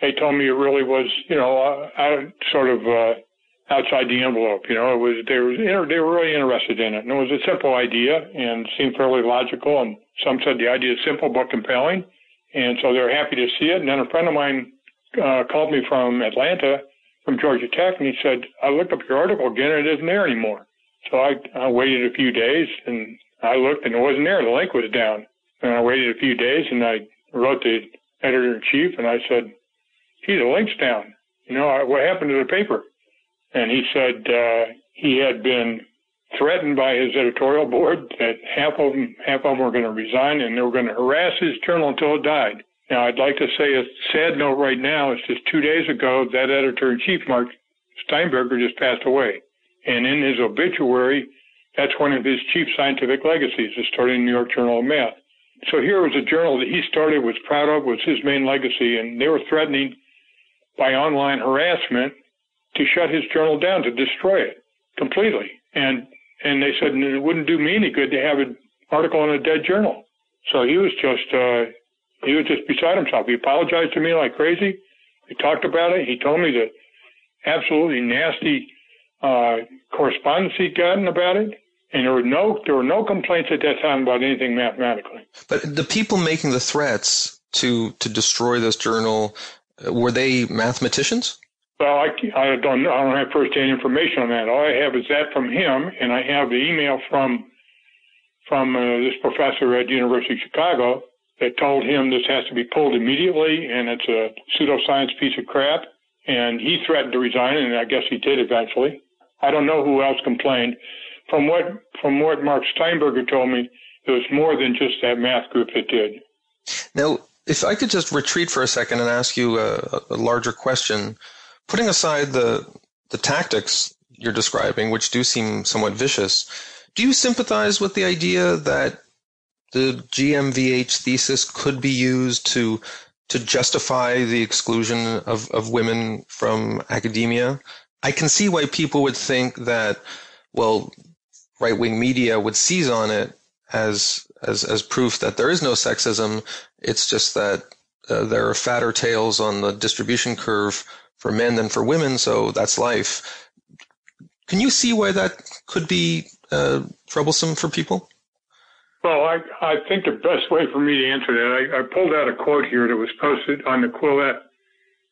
they 0.02 0.12
told 0.14 0.36
me 0.36 0.48
it 0.48 0.52
really 0.52 0.84
was, 0.84 1.08
you 1.28 1.36
know, 1.36 1.90
uh, 1.98 2.30
sort 2.52 2.70
of 2.70 2.88
uh, 2.88 3.20
outside 3.69 4.10
the 4.10 4.23
envelope. 4.23 4.63
You 4.69 4.75
know, 4.75 4.93
it 4.93 4.97
was 4.97 5.25
they 5.27 5.39
were 5.39 5.86
they 5.86 5.99
were 5.99 6.15
really 6.15 6.34
interested 6.34 6.79
in 6.79 6.93
it, 6.93 7.03
and 7.05 7.12
it 7.12 7.15
was 7.15 7.32
a 7.32 7.45
simple 7.45 7.75
idea 7.75 8.27
and 8.34 8.67
seemed 8.77 8.95
fairly 8.95 9.21
logical. 9.21 9.82
And 9.82 9.97
some 10.23 10.39
said 10.43 10.58
the 10.58 10.67
idea 10.67 10.93
is 10.93 10.99
simple 11.05 11.29
but 11.29 11.49
compelling, 11.49 12.03
and 12.53 12.77
so 12.82 12.93
they 12.93 12.99
were 12.99 13.13
happy 13.13 13.36
to 13.36 13.47
see 13.60 13.71
it. 13.71 13.82
And 13.82 13.89
then 13.89 13.99
a 13.99 14.10
friend 14.10 14.27
of 14.27 14.34
mine 14.34 14.71
uh, 15.21 15.43
called 15.49 15.71
me 15.71 15.82
from 15.88 16.21
Atlanta, 16.21 16.82
from 17.25 17.39
Georgia 17.39 17.67
Tech, 17.69 17.99
and 17.99 18.08
he 18.08 18.15
said, 18.21 18.45
"I 18.63 18.69
looked 18.69 18.93
up 18.93 19.05
your 19.08 19.17
article 19.17 19.47
again, 19.47 19.71
and 19.71 19.88
it 19.88 19.93
isn't 19.93 20.05
there 20.05 20.25
anymore." 20.25 20.67
So 21.10 21.17
I, 21.17 21.36
I 21.55 21.67
waited 21.69 22.12
a 22.12 22.13
few 22.13 22.32
days, 22.32 22.67
and 22.86 23.17
I 23.41 23.55
looked, 23.55 23.86
and 23.86 23.95
it 23.95 23.99
wasn't 23.99 24.25
there. 24.25 24.43
The 24.43 24.51
link 24.51 24.73
was 24.73 24.91
down. 24.91 25.25
And 25.62 25.73
I 25.73 25.82
waited 25.82 26.15
a 26.15 26.19
few 26.19 26.36
days 26.36 26.65
and 26.71 26.84
I 26.84 26.99
wrote 27.34 27.63
the 27.63 27.79
editor 28.23 28.55
in 28.55 28.62
chief 28.71 28.97
and 28.97 29.08
I 29.08 29.17
said, 29.27 29.51
gee, 30.25 30.38
the 30.38 30.45
link's 30.45 30.75
down. 30.79 31.13
You 31.47 31.58
know, 31.58 31.86
what 31.86 32.01
happened 32.01 32.29
to 32.29 32.39
the 32.39 32.49
paper? 32.49 32.84
And 33.54 33.72
he 33.72 33.84
said 33.94 34.28
uh, 34.28 34.74
he 34.94 35.18
had 35.18 35.42
been 35.44 35.82
threatened 36.38 36.76
by 36.76 36.94
his 36.94 37.16
editorial 37.16 37.66
board 37.66 38.14
that 38.20 38.36
half 38.56 38.74
of 38.78 38.94
them, 38.94 39.16
half 39.26 39.42
of 39.42 39.58
them 39.58 39.60
were 39.60 39.72
going 39.72 39.84
to 39.84 39.92
resign 39.92 40.42
and 40.42 40.56
they 40.56 40.62
were 40.62 40.72
going 40.72 40.88
to 40.88 40.94
harass 40.94 41.34
his 41.40 41.58
journal 41.66 41.90
until 41.90 42.16
it 42.16 42.24
died. 42.24 42.64
Now, 42.90 43.06
I'd 43.06 43.18
like 43.20 43.38
to 43.38 43.48
say 43.58 43.74
a 43.76 43.84
sad 44.12 44.38
note 44.38 44.56
right 44.56 44.78
now 44.78 45.12
is 45.14 45.20
just 45.28 45.42
two 45.52 45.62
days 45.62 45.88
ago, 45.90 46.26
that 46.32 46.50
editor 46.50 46.92
in 46.92 47.00
chief, 47.06 47.22
Mark 47.28 47.48
Steinberger, 48.06 48.58
just 48.60 48.78
passed 48.78 49.06
away. 49.06 49.42
And 49.86 50.06
in 50.06 50.24
his 50.24 50.40
obituary, 50.40 51.30
that's 51.78 51.94
one 52.00 52.14
of 52.14 52.26
his 52.26 52.40
chief 52.52 52.68
scientific 52.76 53.24
legacies, 53.24 53.72
is 53.78 53.86
starting 53.94 54.22
the 54.22 54.26
New 54.26 54.32
York 54.32 54.50
Journal 54.54 54.80
of 54.80 54.86
Math. 54.86 55.14
So 55.70 55.82
here 55.82 56.02
was 56.02 56.16
a 56.16 56.26
journal 56.30 56.58
that 56.60 56.68
he 56.68 56.82
started, 56.90 57.20
was 57.24 57.36
proud 57.46 57.70
of, 57.70 57.84
was 57.84 58.00
his 58.06 58.18
main 58.24 58.46
legacy, 58.46 58.98
and 58.98 59.22
they 59.22 59.28
were 59.28 59.42
threatening 59.50 59.96
by 60.78 60.94
online 60.94 61.40
harassment 61.40 62.14
to 62.75 62.86
shut 62.86 63.10
his 63.10 63.23
journal 63.34 63.60
down, 63.60 63.84
to 63.84 63.91
destroy 63.91 64.41
it 64.41 64.63
completely. 64.97 65.51
And 65.73 66.08
and 66.43 66.62
they 66.63 66.71
said 66.79 66.95
it 66.95 67.21
wouldn't 67.21 67.47
do 67.47 67.58
me 67.58 67.75
any 67.75 67.91
good 67.91 68.12
to 68.12 68.21
have 68.21 68.39
an 68.39 68.55
article 68.91 69.23
in 69.23 69.32
a 69.32 69.39
dead 69.39 69.65
journal. 69.67 70.05
So 70.51 70.63
he 70.63 70.77
was 70.77 70.91
just 71.01 71.34
uh, 71.34 71.71
he 72.23 72.34
was 72.34 72.45
just 72.47 72.67
beside 72.67 72.97
himself. 72.97 73.27
He 73.27 73.34
apologized 73.34 73.93
to 73.93 73.99
me 73.99 74.13
like 74.13 74.36
crazy. 74.36 74.79
We 75.27 75.36
talked 75.36 75.65
about 75.65 75.91
it. 75.93 76.08
He 76.08 76.17
told 76.17 76.39
me 76.39 76.51
the 76.51 76.71
absolutely 77.45 78.01
nasty 78.01 78.67
uh, 79.21 79.58
correspondence 79.91 80.53
he'd 80.58 80.75
gotten 80.75 81.08
about 81.08 81.38
it 81.38 81.60
and 81.91 82.05
there 82.05 82.13
were 82.13 82.23
no 82.23 82.62
there 82.65 82.75
were 82.75 82.84
no 82.84 83.03
complaints 83.03 83.49
at 83.51 83.62
that 83.62 83.82
time 83.82 84.03
about 84.03 84.23
anything 84.23 84.55
mathematically. 84.55 85.25
But 85.47 85.75
the 85.75 85.84
people 85.84 86.17
making 86.17 86.51
the 86.51 86.60
threats 86.60 87.39
to 87.53 87.91
to 87.91 88.10
destroy 88.10 88.60
this 88.60 88.75
journal 88.75 89.36
uh, 89.86 89.93
were 89.93 90.12
they 90.12 90.45
mathematicians? 90.45 91.39
Well, 91.80 91.96
I, 91.96 92.08
I 92.36 92.56
don't 92.58 92.86
I 92.86 93.04
don't 93.04 93.15
have 93.15 93.32
first-hand 93.32 93.72
information 93.72 94.24
on 94.24 94.30
that. 94.30 94.50
All 94.50 94.65
I 94.65 94.76
have 94.84 94.96
is 94.96 95.06
that 95.08 95.32
from 95.32 95.50
him, 95.50 95.92
and 96.00 96.12
I 96.12 96.22
have 96.24 96.50
the 96.50 96.60
email 96.60 97.00
from 97.10 97.46
from 98.48 98.76
uh, 98.76 98.98
this 98.98 99.13
professor 99.22 99.76
at 99.78 99.88
the 99.88 99.94
University 99.94 100.34
of 100.34 100.39
Chicago 100.44 101.04
that 101.39 101.58
told 101.58 101.86
him 101.86 102.10
this 102.10 102.28
has 102.28 102.46
to 102.50 102.54
be 102.54 102.65
pulled 102.65 102.96
immediately, 102.96 103.68
and 103.72 103.88
it's 103.88 104.08
a 104.10 104.36
pseudoscience 104.60 105.18
piece 105.20 105.38
of 105.38 105.46
crap. 105.46 105.82
And 106.28 106.60
he 106.60 106.84
threatened 106.86 107.13
to 107.13 107.20
resign, 107.20 107.58
and 107.58 107.78
I 107.78 107.86
guess 107.86 108.04
he 108.10 108.18
did 108.18 108.39
eventually. 108.39 109.02
I 109.42 109.50
don't 109.50 109.65
know 109.65 109.84
who 109.86 110.04
else 110.04 110.18
complained 110.24 110.76
from 111.30 111.48
what 111.48 111.63
from 112.02 112.20
what 112.20 112.44
Mark 112.44 112.63
Steinberger 112.76 113.26
told 113.26 113.50
me, 113.50 113.70
it 114.06 114.12
was 114.12 114.24
more 114.32 114.58
than 114.58 114.76
just 114.76 114.96
that 115.02 115.18
math 115.18 115.50
group 115.52 115.70
that 115.76 115.88
did. 115.88 116.22
Now, 116.94 117.20
if 117.48 117.63
I 117.63 117.76
could 117.76 117.89
just 117.89 118.12
retreat 118.12 118.50
for 118.50 118.63
a 118.63 118.68
second 118.68 119.00
and 119.00 119.10
ask 119.10 119.38
you 119.38 119.60
a, 119.60 120.02
a 120.10 120.15
larger 120.15 120.52
question, 120.52 121.18
putting 121.69 121.88
aside 121.88 122.34
the 122.34 122.65
the 123.12 123.17
tactics 123.17 123.93
you're 124.12 124.34
describing, 124.34 124.89
which 124.89 125.12
do 125.12 125.23
seem 125.23 125.63
somewhat 125.63 125.93
vicious, 125.93 126.45
do 126.95 127.03
you 127.03 127.13
sympathize 127.13 127.79
with 127.79 127.93
the 127.93 128.03
idea 128.03 128.58
that 128.58 128.99
the 129.71 130.03
GMVH 130.12 130.97
thesis 130.97 131.45
could 131.45 131.79
be 131.79 131.89
used 131.91 132.45
to 132.47 132.82
to 133.29 133.39
justify 133.39 134.25
the 134.25 134.41
exclusion 134.41 135.21
of, 135.25 135.49
of 135.51 135.69
women 135.69 136.25
from 136.27 136.82
academia? 136.89 137.60
I 138.01 138.12
can 138.12 138.27
see 138.27 138.49
why 138.49 138.65
people 138.65 139.03
would 139.03 139.15
think 139.15 139.55
that, 139.65 140.01
well, 140.53 140.91
right 141.60 141.77
wing 141.77 141.99
media 141.99 142.39
would 142.39 142.55
seize 142.55 142.89
on 142.89 143.12
it 143.12 143.38
as 143.71 144.25
as 144.41 144.63
as 144.63 144.82
proof 144.82 145.19
that 145.19 145.38
there 145.38 145.49
is 145.49 145.62
no 145.62 145.73
sexism. 145.73 146.43
It's 146.82 147.10
just 147.10 147.36
that 147.36 147.63
uh, 148.10 148.23
there 148.25 148.49
are 148.49 148.55
fatter 148.55 148.91
tails 148.91 149.39
on 149.39 149.62
the 149.62 149.71
distribution 149.71 150.36
curve 150.36 150.84
for 151.19 151.32
men 151.32 151.55
than 151.55 151.69
for 151.69 151.84
women, 151.84 152.17
so 152.17 152.51
that's 152.51 152.77
life. 152.77 153.49
Can 154.47 154.60
you 154.60 154.69
see 154.69 154.93
why 154.93 155.12
that 155.12 155.43
could 155.67 155.88
be 155.88 156.27
uh, 156.51 156.84
troublesome 157.08 157.55
for 157.55 157.69
people? 157.69 158.10
Well, 159.03 159.23
I, 159.23 159.38
I 159.62 159.75
think 159.88 160.05
the 160.05 160.19
best 160.19 160.51
way 160.51 160.65
for 160.73 160.79
me 160.79 160.97
to 160.99 161.12
answer 161.12 161.32
that, 161.32 161.51
I, 161.55 161.79
I 161.79 161.82
pulled 161.93 162.13
out 162.13 162.27
a 162.27 162.36
quote 162.36 162.65
here 162.65 162.88
that 162.88 162.95
was 162.95 163.10
posted 163.21 163.63
on 163.65 163.82
the 163.82 163.88
Quillette 163.88 164.41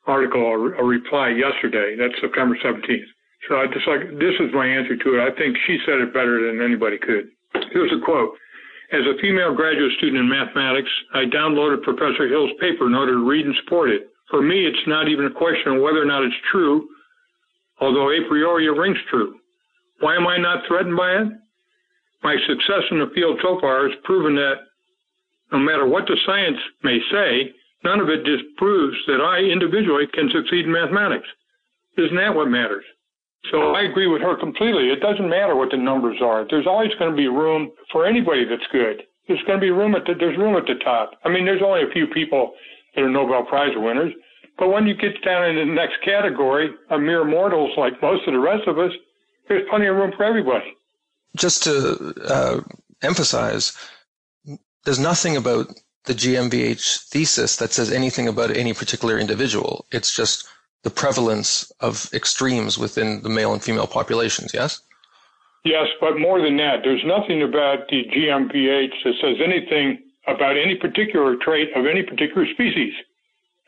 article, 0.07 0.41
a, 0.41 0.81
a 0.81 0.83
reply 0.83 1.29
yesterday. 1.29 1.95
That's 1.95 2.19
September 2.19 2.57
17th. 2.63 3.07
So 3.47 3.55
I 3.55 3.67
just 3.67 3.87
like, 3.87 4.01
this 4.19 4.35
is 4.39 4.51
my 4.51 4.67
answer 4.67 4.97
to 4.97 5.07
it. 5.15 5.21
I 5.23 5.31
think 5.37 5.55
she 5.67 5.77
said 5.85 6.01
it 6.01 6.13
better 6.13 6.47
than 6.47 6.61
anybody 6.61 6.97
could. 6.97 7.29
Here's 7.71 7.93
a 7.93 8.03
quote. 8.03 8.35
As 8.91 9.03
a 9.05 9.19
female 9.21 9.53
graduate 9.53 9.91
student 9.97 10.19
in 10.19 10.29
mathematics, 10.29 10.89
I 11.13 11.25
downloaded 11.25 11.83
Professor 11.83 12.27
Hill's 12.27 12.51
paper 12.59 12.87
in 12.87 12.95
order 12.95 13.13
to 13.13 13.29
read 13.29 13.45
and 13.45 13.55
support 13.63 13.89
it. 13.89 14.09
For 14.29 14.41
me, 14.41 14.65
it's 14.65 14.87
not 14.87 15.07
even 15.07 15.25
a 15.25 15.31
question 15.31 15.73
of 15.73 15.81
whether 15.81 16.01
or 16.01 16.05
not 16.05 16.23
it's 16.23 16.35
true, 16.51 16.87
although 17.79 18.11
a 18.11 18.27
priori 18.27 18.65
it 18.65 18.71
rings 18.71 18.97
true. 19.09 19.35
Why 19.99 20.15
am 20.15 20.27
I 20.27 20.37
not 20.37 20.63
threatened 20.67 20.97
by 20.97 21.11
it? 21.11 21.27
My 22.23 22.35
success 22.47 22.83
in 22.91 22.99
the 22.99 23.11
field 23.15 23.39
so 23.41 23.59
far 23.61 23.87
has 23.87 23.97
proven 24.03 24.35
that 24.35 24.55
no 25.51 25.59
matter 25.59 25.87
what 25.87 26.05
the 26.07 26.17
science 26.25 26.57
may 26.83 26.99
say, 27.11 27.53
none 27.83 27.99
of 27.99 28.09
it 28.09 28.25
disproves 28.25 28.97
that 29.07 29.21
I 29.21 29.39
individually 29.39 30.07
can 30.13 30.29
succeed 30.29 30.65
in 30.65 30.71
mathematics. 30.71 31.27
Isn't 31.97 32.17
that 32.17 32.35
what 32.35 32.49
matters? 32.49 32.83
So 33.51 33.71
I 33.71 33.83
agree 33.83 34.07
with 34.07 34.21
her 34.21 34.35
completely. 34.35 34.89
It 34.89 34.99
doesn't 34.99 35.29
matter 35.29 35.55
what 35.55 35.71
the 35.71 35.77
numbers 35.77 36.17
are. 36.21 36.45
There's 36.49 36.67
always 36.67 36.91
going 36.99 37.11
to 37.11 37.17
be 37.17 37.27
room 37.27 37.71
for 37.91 38.05
anybody 38.05 38.43
that's 38.43 38.67
good. 38.71 39.03
There's 39.27 39.41
going 39.47 39.59
to 39.59 39.63
be 39.63 39.71
room 39.71 39.95
at 39.95 40.05
the, 40.05 40.13
there's 40.19 40.37
room 40.37 40.55
at 40.57 40.65
the 40.65 40.83
top. 40.83 41.11
I 41.23 41.29
mean, 41.29 41.45
there's 41.45 41.61
only 41.63 41.83
a 41.83 41.93
few 41.93 42.07
people 42.07 42.53
that 42.97 43.03
are 43.03 43.10
Nobel 43.10 43.45
Prize 43.45 43.73
winners, 43.75 44.12
but 44.57 44.69
when 44.69 44.88
you 44.88 44.95
get 44.95 45.23
down 45.23 45.45
into 45.45 45.65
the 45.65 45.71
next 45.71 45.97
category, 46.03 46.71
a 46.89 46.97
mere 46.97 47.23
mortals 47.23 47.71
like 47.77 48.01
most 48.01 48.27
of 48.27 48.33
the 48.33 48.39
rest 48.39 48.67
of 48.67 48.79
us, 48.79 48.91
there's 49.47 49.67
plenty 49.69 49.86
of 49.86 49.95
room 49.95 50.12
for 50.17 50.23
everybody. 50.23 50.73
Just 51.36 51.63
to 51.63 52.13
uh, 52.25 52.62
emphasize, 53.03 53.77
there's 54.83 54.99
nothing 54.99 55.38
about 55.38 55.67
the 56.05 56.13
GMVH 56.13 57.10
thesis 57.10 57.57
that 57.57 57.71
says 57.71 57.91
anything 57.91 58.27
about 58.27 58.55
any 58.55 58.73
particular 58.73 59.19
individual. 59.19 59.86
It's 59.91 60.15
just 60.15 60.47
the 60.83 60.89
prevalence 60.89 61.71
of 61.79 62.10
extremes 62.13 62.77
within 62.77 63.21
the 63.21 63.29
male 63.29 63.53
and 63.53 63.62
female 63.63 63.88
populations, 63.88 64.53
yes? 64.53 64.81
Yes, 65.65 65.88
but 65.99 66.17
more 66.17 66.41
than 66.41 66.57
that, 66.57 66.77
there's 66.83 67.03
nothing 67.05 67.43
about 67.43 67.89
the 67.89 68.05
GMVH 68.05 68.93
that 69.03 69.13
says 69.21 69.38
anything 69.43 69.99
about 70.27 70.57
any 70.57 70.75
particular 70.75 71.35
trait 71.37 71.69
of 71.75 71.85
any 71.85 72.03
particular 72.03 72.45
species, 72.53 72.93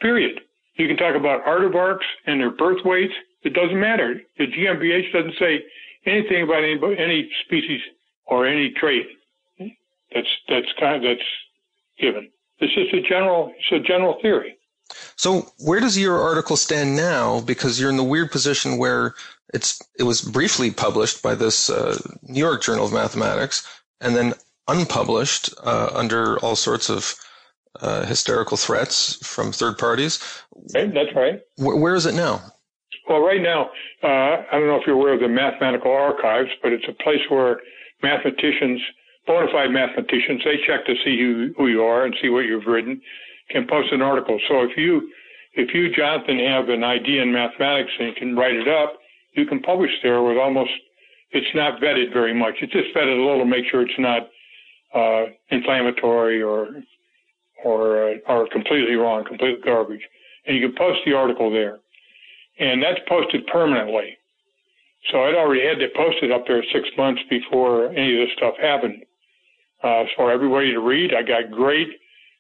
period. 0.02 0.42
You 0.76 0.88
can 0.88 0.98
talk 0.98 1.16
about 1.16 1.44
aardvarks 1.46 2.08
and 2.26 2.40
their 2.40 2.52
birth 2.52 2.84
weights. 2.86 3.14
It 3.44 3.54
doesn't 3.54 3.80
matter. 3.80 4.22
The 4.38 4.48
GMVH 4.48 5.14
doesn't 5.14 5.36
say 5.40 5.64
anything 6.06 6.44
about 6.44 6.64
any, 6.64 6.80
any 6.98 7.30
species 7.46 7.82
or 8.26 8.46
any 8.46 8.72
trait. 8.72 9.08
That's 10.14 10.28
that's 10.48 10.68
kind 10.80 10.96
of 10.96 11.02
that's 11.04 11.28
given. 12.00 12.30
It's 12.60 12.74
just 12.74 12.94
a 12.94 13.02
general. 13.02 13.54
It's 13.58 13.84
a 13.84 13.88
general 13.88 14.18
theory. 14.22 14.58
So 15.16 15.52
where 15.60 15.80
does 15.80 15.98
your 15.98 16.20
article 16.20 16.58
stand 16.58 16.96
now? 16.96 17.42
Because 17.42 17.80
you're 17.80 17.92
in 17.92 17.98
the 17.98 18.04
weird 18.04 18.32
position 18.32 18.78
where 18.78 19.14
it's 19.54 19.82
it 19.98 20.04
was 20.04 20.22
briefly 20.22 20.72
published 20.72 21.22
by 21.22 21.36
this 21.36 21.70
uh, 21.70 21.98
New 22.24 22.40
York 22.40 22.64
Journal 22.64 22.86
of 22.86 22.94
Mathematics 22.94 23.68
and 24.02 24.16
then 24.16 24.34
unpublished 24.70 25.54
uh, 25.64 25.90
under 25.94 26.38
all 26.40 26.56
sorts 26.56 26.90
of 26.90 27.16
uh, 27.82 28.06
hysterical 28.06 28.58
threats 28.58 29.16
from 29.26 29.52
third 29.52 29.78
parties. 29.78 30.20
That's 30.74 31.16
right. 31.16 31.42
where 31.58 31.96
is 31.96 32.06
it 32.06 32.14
now? 32.14 32.42
Well, 33.08 33.22
right 33.22 33.42
now, 33.42 33.70
uh, 34.04 34.46
I 34.52 34.54
don't 34.54 34.68
know 34.68 34.76
if 34.76 34.86
you're 34.86 34.96
aware 34.96 35.14
of 35.14 35.20
the 35.20 35.28
mathematical 35.28 35.92
archives, 35.92 36.50
but 36.62 36.72
it's 36.72 36.86
a 36.88 37.04
place 37.04 37.22
where 37.30 37.60
mathematicians, 38.04 38.82
bona 39.26 39.48
fide 39.52 39.72
mathematicians, 39.72 40.42
they 40.46 40.58
check 40.68 40.86
to 40.86 40.94
see 41.04 41.18
who, 41.18 41.54
who 41.58 41.68
you 41.68 41.82
are 41.82 42.06
and 42.06 42.16
see 42.22 42.30
what 42.30 42.46
you've 42.46 42.68
written 42.68 43.02
can 43.50 43.66
post 43.68 43.92
an 43.92 44.02
article. 44.02 44.40
So 44.48 44.62
if 44.62 44.78
you, 44.78 45.10
if 45.54 45.74
you, 45.74 45.90
Jonathan, 45.92 46.38
have 46.40 46.70
an 46.70 46.84
idea 46.84 47.24
in 47.24 47.34
mathematics 47.34 47.92
and 48.00 48.10
you 48.10 48.14
can 48.14 48.36
write 48.36 48.56
it 48.56 48.68
up, 48.68 49.00
you 49.34 49.46
can 49.46 49.60
publish 49.62 49.92
there 50.04 50.22
with 50.22 50.38
almost, 50.38 50.72
it's 51.32 51.50
not 51.56 51.82
vetted 51.82 52.14
very 52.14 52.34
much. 52.34 52.56
It's 52.62 52.74
just 52.74 52.94
vetted 52.96 53.18
a 53.18 53.22
little 53.26 53.40
to 53.40 53.46
make 53.46 53.66
sure 53.72 53.82
it's 53.82 54.00
not, 54.00 54.30
uh, 54.94 55.26
inflammatory 55.50 56.42
or, 56.42 56.68
or, 57.64 58.12
uh, 58.12 58.16
or 58.28 58.48
completely 58.52 58.96
wrong, 58.96 59.24
complete 59.26 59.64
garbage. 59.64 60.02
And 60.46 60.58
you 60.58 60.68
can 60.68 60.78
post 60.78 61.00
the 61.06 61.14
article 61.14 61.52
there. 61.52 61.80
And 62.60 62.82
that's 62.82 63.00
posted 63.08 63.46
permanently. 63.48 64.18
So 65.12 65.24
I'd 65.24 65.36
already 65.36 65.66
had 65.66 65.82
it 65.82 65.96
posted 65.96 66.32
up 66.32 66.46
there 66.48 66.64
six 66.74 66.90
months 66.98 67.22
before 67.30 67.90
any 67.90 68.22
of 68.22 68.28
this 68.28 68.36
stuff 68.36 68.56
happened. 68.60 69.04
Uh, 69.82 70.04
for 70.18 70.30
everybody 70.30 70.74
to 70.74 70.82
read. 70.82 71.14
I 71.14 71.24
got 71.24 71.50
great 71.56 71.88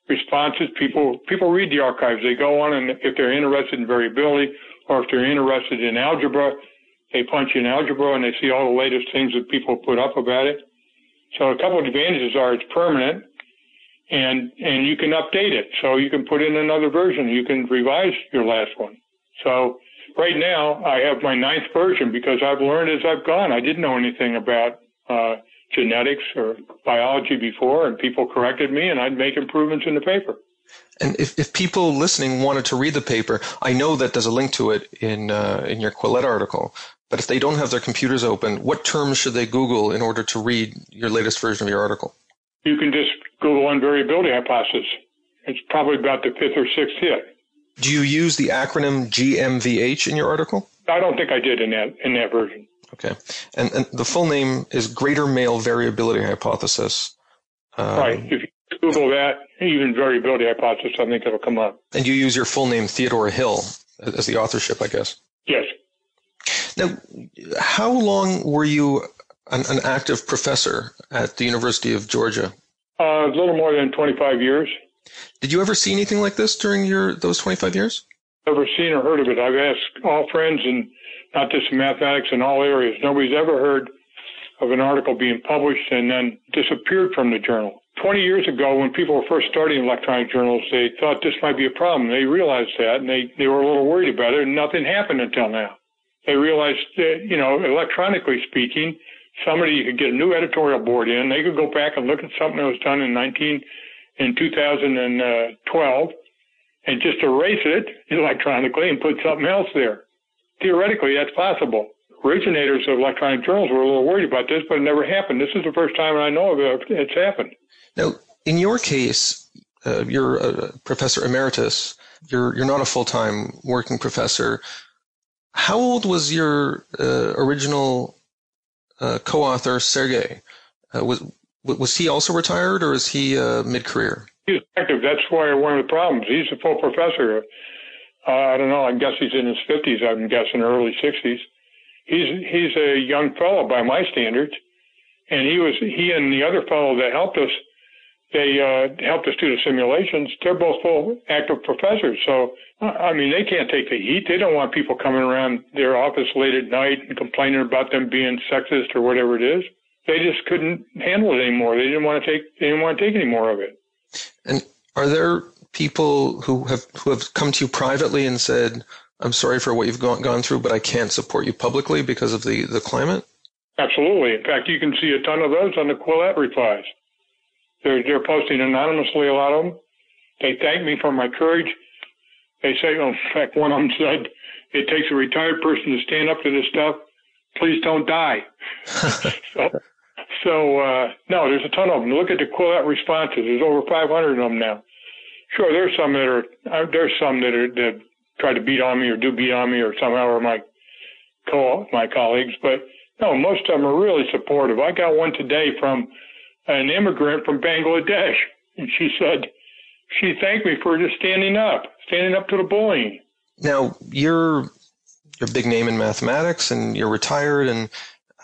responses. 0.09 0.67
People 0.77 1.19
people 1.29 1.51
read 1.51 1.71
the 1.71 1.79
archives. 1.79 2.19
They 2.21 2.35
go 2.35 2.59
on 2.59 2.73
and 2.73 2.89
if 2.89 3.15
they're 3.15 3.31
interested 3.31 3.79
in 3.79 3.87
variability 3.87 4.51
or 4.89 5.03
if 5.03 5.09
they're 5.09 5.23
interested 5.23 5.81
in 5.81 5.95
algebra, 5.95 6.51
they 7.13 7.23
punch 7.23 7.51
in 7.55 7.65
algebra 7.65 8.15
and 8.15 8.25
they 8.25 8.35
see 8.41 8.51
all 8.51 8.73
the 8.73 8.77
latest 8.77 9.07
things 9.13 9.31
that 9.31 9.47
people 9.47 9.77
put 9.77 9.97
up 9.97 10.17
about 10.17 10.47
it. 10.47 10.68
So 11.37 11.51
a 11.51 11.57
couple 11.57 11.79
of 11.79 11.85
advantages 11.85 12.35
are 12.35 12.53
it's 12.53 12.63
permanent 12.73 13.23
and 14.09 14.51
and 14.59 14.87
you 14.87 14.97
can 14.97 15.11
update 15.11 15.51
it. 15.51 15.69
So 15.81 15.97
you 15.97 16.09
can 16.09 16.25
put 16.25 16.41
in 16.41 16.55
another 16.55 16.89
version. 16.89 17.27
You 17.29 17.45
can 17.45 17.65
revise 17.65 18.13
your 18.33 18.45
last 18.45 18.71
one. 18.77 18.97
So 19.43 19.79
right 20.17 20.37
now 20.37 20.83
I 20.83 20.99
have 20.99 21.21
my 21.21 21.35
ninth 21.35 21.71
version 21.73 22.11
because 22.11 22.39
I've 22.43 22.61
learned 22.61 22.89
as 22.89 23.05
I've 23.05 23.25
gone. 23.25 23.51
I 23.51 23.59
didn't 23.59 23.81
know 23.81 23.97
anything 23.97 24.35
about 24.35 24.79
uh, 25.09 25.35
genetics 25.73 26.23
or 26.35 26.57
biology 26.85 27.35
before, 27.35 27.87
and 27.87 27.97
people 27.97 28.27
corrected 28.27 28.71
me, 28.71 28.89
and 28.89 28.99
I'd 28.99 29.17
make 29.17 29.37
improvements 29.37 29.85
in 29.87 29.95
the 29.95 30.01
paper. 30.01 30.35
And 31.01 31.15
if, 31.19 31.37
if 31.39 31.53
people 31.53 31.95
listening 31.95 32.41
wanted 32.41 32.65
to 32.65 32.75
read 32.75 32.93
the 32.93 33.01
paper, 33.01 33.39
I 33.61 33.73
know 33.73 33.95
that 33.95 34.13
there's 34.13 34.25
a 34.25 34.31
link 34.31 34.51
to 34.53 34.71
it 34.71 34.89
in 35.01 35.31
uh, 35.31 35.65
in 35.67 35.79
your 35.79 35.91
Quillette 35.91 36.25
article. 36.25 36.75
But 37.09 37.19
if 37.19 37.27
they 37.27 37.39
don't 37.39 37.55
have 37.55 37.71
their 37.71 37.79
computers 37.79 38.23
open, 38.23 38.63
what 38.63 38.85
terms 38.85 39.17
should 39.17 39.33
they 39.33 39.45
Google 39.45 39.91
in 39.91 40.01
order 40.01 40.23
to 40.23 40.41
read 40.41 40.75
your 40.89 41.09
latest 41.09 41.39
version 41.39 41.67
of 41.67 41.71
your 41.71 41.81
article? 41.81 42.15
You 42.63 42.77
can 42.77 42.91
just 42.91 43.09
Google 43.41 43.63
invariability 43.63 44.33
hypothesis. 44.33 44.85
It's 45.45 45.59
probably 45.69 45.95
about 45.97 46.21
the 46.23 46.31
fifth 46.31 46.55
or 46.55 46.67
sixth 46.75 46.97
hit. 46.99 47.37
Do 47.77 47.91
you 47.91 48.01
use 48.01 48.35
the 48.35 48.49
acronym 48.49 49.09
GMVH 49.09 50.07
in 50.07 50.15
your 50.15 50.27
article? 50.29 50.69
I 50.87 50.99
don't 50.99 51.15
think 51.15 51.31
I 51.31 51.39
did 51.39 51.61
in 51.61 51.71
that 51.71 51.95
in 52.03 52.13
that 52.13 52.31
version. 52.31 52.67
Okay. 52.93 53.15
And, 53.55 53.71
and 53.71 53.85
the 53.93 54.05
full 54.05 54.25
name 54.25 54.65
is 54.71 54.87
Greater 54.87 55.27
Male 55.27 55.59
Variability 55.59 56.23
Hypothesis. 56.23 57.15
Um, 57.77 57.97
right. 57.97 58.19
If 58.19 58.41
you 58.41 58.79
Google 58.81 59.09
that, 59.09 59.35
even 59.61 59.93
variability 59.95 60.45
hypothesis, 60.45 60.93
I 60.99 61.05
think 61.05 61.25
it'll 61.25 61.39
come 61.39 61.57
up. 61.57 61.79
And 61.93 62.05
you 62.05 62.13
use 62.13 62.35
your 62.35 62.45
full 62.45 62.67
name, 62.67 62.87
Theodore 62.87 63.29
Hill, 63.29 63.63
as 64.01 64.25
the 64.25 64.37
authorship, 64.37 64.81
I 64.81 64.87
guess. 64.87 65.17
Yes. 65.47 65.65
Now, 66.79 66.97
how 67.59 67.91
long 67.91 68.43
were 68.43 68.63
you 68.63 69.03
an, 69.51 69.63
an 69.69 69.79
active 69.83 70.25
professor 70.25 70.91
at 71.11 71.37
the 71.37 71.45
University 71.45 71.93
of 71.93 72.07
Georgia? 72.07 72.53
Uh, 72.99 73.27
a 73.27 73.27
little 73.27 73.55
more 73.55 73.75
than 73.75 73.91
25 73.91 74.41
years. 74.41 74.69
Did 75.41 75.51
you 75.51 75.61
ever 75.61 75.75
see 75.75 75.91
anything 75.91 76.21
like 76.21 76.35
this 76.35 76.55
during 76.57 76.85
your 76.85 77.15
those 77.15 77.37
25 77.37 77.75
years? 77.75 78.05
Never 78.47 78.65
seen 78.77 78.93
or 78.93 79.01
heard 79.01 79.19
of 79.19 79.27
it. 79.27 79.37
I've 79.37 79.55
asked 79.55 80.05
all 80.05 80.27
friends 80.31 80.61
and 80.63 80.89
not 81.35 81.51
just 81.51 81.71
in 81.71 81.77
mathematics 81.77 82.29
in 82.31 82.41
all 82.41 82.63
areas. 82.63 82.97
Nobody's 83.03 83.35
ever 83.35 83.59
heard 83.59 83.89
of 84.61 84.71
an 84.71 84.79
article 84.79 85.15
being 85.15 85.41
published 85.41 85.91
and 85.91 86.09
then 86.09 86.37
disappeared 86.53 87.11
from 87.13 87.31
the 87.31 87.39
journal. 87.39 87.81
20 88.01 88.21
years 88.21 88.47
ago, 88.47 88.77
when 88.77 88.93
people 88.93 89.15
were 89.15 89.27
first 89.27 89.47
starting 89.49 89.83
electronic 89.83 90.31
journals, 90.31 90.63
they 90.71 90.91
thought 90.99 91.21
this 91.21 91.33
might 91.41 91.57
be 91.57 91.65
a 91.65 91.71
problem. 91.71 92.09
They 92.09 92.23
realized 92.23 92.71
that 92.77 92.97
and 92.97 93.09
they, 93.09 93.31
they 93.37 93.47
were 93.47 93.61
a 93.61 93.67
little 93.67 93.87
worried 93.87 94.13
about 94.13 94.33
it 94.33 94.43
and 94.43 94.55
nothing 94.55 94.85
happened 94.85 95.21
until 95.21 95.49
now. 95.49 95.75
They 96.25 96.35
realized 96.35 96.79
that, 96.97 97.25
you 97.27 97.37
know, 97.37 97.63
electronically 97.63 98.43
speaking, 98.49 98.97
somebody 99.45 99.83
could 99.83 99.97
get 99.97 100.09
a 100.09 100.13
new 100.13 100.33
editorial 100.33 100.79
board 100.79 101.09
in. 101.09 101.29
They 101.29 101.43
could 101.43 101.55
go 101.55 101.71
back 101.71 101.93
and 101.95 102.07
look 102.07 102.19
at 102.23 102.29
something 102.37 102.57
that 102.57 102.65
was 102.65 102.79
done 102.83 103.01
in 103.01 103.13
19, 103.13 103.61
in 104.17 104.35
2012 104.35 106.09
and 106.85 107.01
just 107.01 107.19
erase 107.23 107.61
it 107.65 107.85
electronically 108.09 108.89
and 108.89 108.99
put 108.99 109.15
something 109.23 109.45
else 109.45 109.67
there 109.73 110.03
theoretically 110.61 111.15
that's 111.15 111.35
possible. 111.35 111.87
originators 112.23 112.85
of 112.87 112.99
electronic 112.99 113.45
journals 113.45 113.69
were 113.71 113.81
a 113.81 113.85
little 113.85 114.05
worried 114.05 114.25
about 114.25 114.47
this, 114.49 114.63
but 114.67 114.77
it 114.77 114.81
never 114.81 115.05
happened. 115.05 115.39
This 115.39 115.49
is 115.55 115.63
the 115.63 115.71
first 115.71 115.95
time 115.95 116.17
I 116.17 116.29
know 116.29 116.51
of 116.51 116.59
it. 116.59 116.81
It's 116.89 117.13
happened. 117.13 117.55
Now, 117.95 118.13
in 118.45 118.57
your 118.57 118.77
case, 118.77 119.49
uh, 119.85 120.03
you're 120.05 120.37
a 120.37 120.77
professor 120.79 121.23
emeritus. 121.23 121.95
You're 122.27 122.55
you're 122.55 122.65
not 122.65 122.81
a 122.81 122.85
full 122.85 123.05
time 123.05 123.53
working 123.63 123.97
professor. 123.97 124.61
How 125.59 125.77
old 125.77 126.05
was 126.05 126.33
your 126.33 126.85
uh, 126.97 127.33
original 127.37 128.15
uh, 129.01 129.19
co-author, 129.25 129.79
Sergey? 129.81 130.41
Uh, 130.93 131.03
was 131.03 131.21
was 131.63 131.97
he 131.97 132.07
also 132.07 132.31
retired, 132.33 132.81
or 132.81 132.93
is 132.93 133.07
he 133.07 133.37
uh, 133.37 133.63
mid 133.63 133.83
career? 133.83 134.25
He's 134.47 134.61
active. 134.77 135.01
That's 135.01 135.21
why 135.29 135.53
one 135.53 135.77
of 135.77 135.85
the 135.85 135.89
problems. 135.89 136.25
He's 136.27 136.47
a 136.51 136.57
full 136.61 136.79
professor. 136.79 137.43
Uh, 138.25 138.31
I 138.31 138.57
don't 138.57 138.69
know. 138.69 138.85
I 138.85 138.97
guess 138.97 139.13
he's 139.19 139.33
in 139.33 139.45
his 139.45 139.57
fifties. 139.67 139.99
I'm 140.01 140.29
guessing 140.29 140.61
early 140.61 140.95
sixties. 141.01 141.39
He's 142.05 142.27
he's 142.49 142.73
a 142.77 142.97
young 142.97 143.35
fellow 143.35 143.67
by 143.67 143.83
my 143.83 144.03
standards, 144.13 144.53
and 145.29 145.45
he 145.45 145.59
was 145.59 145.75
he 145.79 146.13
and 146.15 146.31
the 146.31 146.41
other 146.41 146.63
fellow 146.67 146.95
that 146.95 147.11
helped 147.11 147.37
us 147.37 147.51
they 148.31 148.59
uh, 148.61 149.03
helped 149.03 149.27
us 149.27 149.33
do 149.39 149.49
the 149.49 149.61
simulations. 149.63 150.29
They're 150.43 150.57
both 150.57 150.81
full 150.81 151.17
active 151.29 151.63
professors. 151.63 152.19
So, 152.25 152.53
I 152.79 153.11
mean, 153.13 153.31
they 153.31 153.43
can't 153.43 153.69
take 153.69 153.89
the 153.89 153.97
heat. 153.97 154.25
They 154.27 154.37
don't 154.37 154.53
want 154.53 154.71
people 154.71 154.95
coming 154.95 155.21
around 155.21 155.63
their 155.73 155.97
office 155.97 156.27
late 156.35 156.53
at 156.53 156.65
night 156.65 156.99
and 157.07 157.17
complaining 157.17 157.61
about 157.61 157.91
them 157.91 158.09
being 158.09 158.39
sexist 158.51 158.95
or 158.95 159.01
whatever 159.01 159.35
it 159.35 159.41
is. 159.41 159.63
They 160.05 160.19
just 160.19 160.45
couldn't 160.45 160.85
handle 160.95 161.33
it 161.33 161.41
anymore. 161.41 161.75
They 161.75 161.83
didn't 161.83 162.03
want 162.03 162.23
to 162.23 162.31
take, 162.31 162.59
they 162.59 162.67
didn't 162.67 162.81
want 162.81 162.97
to 162.99 163.05
take 163.05 163.15
any 163.15 163.25
more 163.25 163.49
of 163.49 163.59
it. 163.59 163.79
And 164.45 164.63
are 164.95 165.07
there 165.07 165.41
people 165.71 166.41
who 166.41 166.65
have, 166.65 166.85
who 166.99 167.09
have 167.09 167.33
come 167.33 167.51
to 167.53 167.65
you 167.65 167.69
privately 167.69 168.25
and 168.25 168.39
said, 168.39 168.83
I'm 169.21 169.33
sorry 169.33 169.59
for 169.59 169.73
what 169.73 169.87
you've 169.87 169.99
gone, 169.99 170.21
gone 170.21 170.41
through, 170.43 170.59
but 170.59 170.71
I 170.71 170.79
can't 170.79 171.11
support 171.11 171.45
you 171.45 171.53
publicly 171.53 172.01
because 172.01 172.33
of 172.33 172.43
the, 172.43 172.65
the 172.65 172.79
climate? 172.79 173.25
Absolutely. 173.77 174.35
In 174.35 174.43
fact, 174.43 174.67
you 174.67 174.79
can 174.79 174.95
see 175.01 175.11
a 175.11 175.21
ton 175.21 175.41
of 175.41 175.51
those 175.51 175.77
on 175.77 175.87
the 175.87 175.95
Quillette 175.95 176.37
replies. 176.37 176.83
They're, 177.83 178.03
they're 178.03 178.23
posting 178.25 178.61
anonymously, 178.61 179.27
a 179.27 179.33
lot 179.33 179.53
of 179.53 179.65
them. 179.65 179.79
They 180.41 180.57
thank 180.61 180.83
me 180.83 180.97
for 180.99 181.11
my 181.11 181.27
courage. 181.27 181.67
They 182.61 182.73
say, 182.81 182.97
oh, 182.99 183.09
in 183.09 183.15
fact, 183.33 183.55
one 183.55 183.71
of 183.71 183.79
them 183.79 183.91
said, 183.97 184.27
it 184.71 184.87
takes 184.87 185.07
a 185.11 185.15
retired 185.15 185.61
person 185.61 185.91
to 185.91 186.01
stand 186.05 186.29
up 186.29 186.37
to 186.43 186.51
this 186.51 186.65
stuff. 186.69 186.95
Please 187.57 187.81
don't 187.81 188.05
die. 188.05 188.39
so, 188.85 189.69
so 190.43 190.79
uh, 190.79 191.07
no, 191.29 191.49
there's 191.49 191.65
a 191.65 191.75
ton 191.75 191.89
of 191.89 192.01
them. 192.01 192.11
Look 192.11 192.29
at 192.29 192.37
the 192.37 192.45
Quillette 192.45 192.85
responses. 192.85 193.43
There's 193.43 193.63
over 193.63 193.81
500 193.87 194.31
of 194.31 194.37
them 194.37 194.59
now. 194.59 194.83
Sure, 195.55 195.71
there's 195.71 195.95
some 195.97 196.13
that 196.13 196.27
are 196.27 196.45
uh, 196.71 196.85
there's 196.91 197.11
some 197.19 197.41
that 197.41 197.55
are 197.55 197.67
that 197.67 197.99
try 198.39 198.53
to 198.53 198.61
beat 198.61 198.81
on 198.81 199.01
me 199.01 199.07
or 199.07 199.17
do 199.17 199.35
beat 199.35 199.51
on 199.51 199.71
me 199.71 199.79
or 199.79 199.93
somehow 199.99 200.27
or 200.27 200.39
my 200.39 200.59
co 201.49 201.87
my 201.91 202.05
colleagues, 202.05 202.53
but 202.61 202.85
no, 203.19 203.35
most 203.35 203.61
of 203.67 203.79
them 203.79 203.85
are 203.85 203.99
really 203.99 204.23
supportive. 204.31 204.79
I 204.79 204.91
got 204.91 205.15
one 205.15 205.33
today 205.33 205.71
from 205.79 206.07
an 206.69 206.89
immigrant 206.89 207.45
from 207.45 207.59
Bangladesh. 207.59 208.35
And 208.77 208.89
she 208.97 209.09
said, 209.19 209.47
she 210.19 210.35
thanked 210.39 210.65
me 210.65 210.75
for 210.81 210.97
just 210.97 211.15
standing 211.17 211.57
up, 211.57 211.83
standing 212.07 212.35
up 212.35 212.47
to 212.49 212.57
the 212.57 212.63
bullying. 212.63 213.19
Now, 213.57 213.95
you're, 214.09 214.63
you're 215.39 215.49
a 215.49 215.53
big 215.53 215.65
name 215.65 215.87
in 215.87 215.97
mathematics 215.97 216.71
and 216.71 216.95
you're 216.95 217.09
retired 217.09 217.67
and 217.67 217.89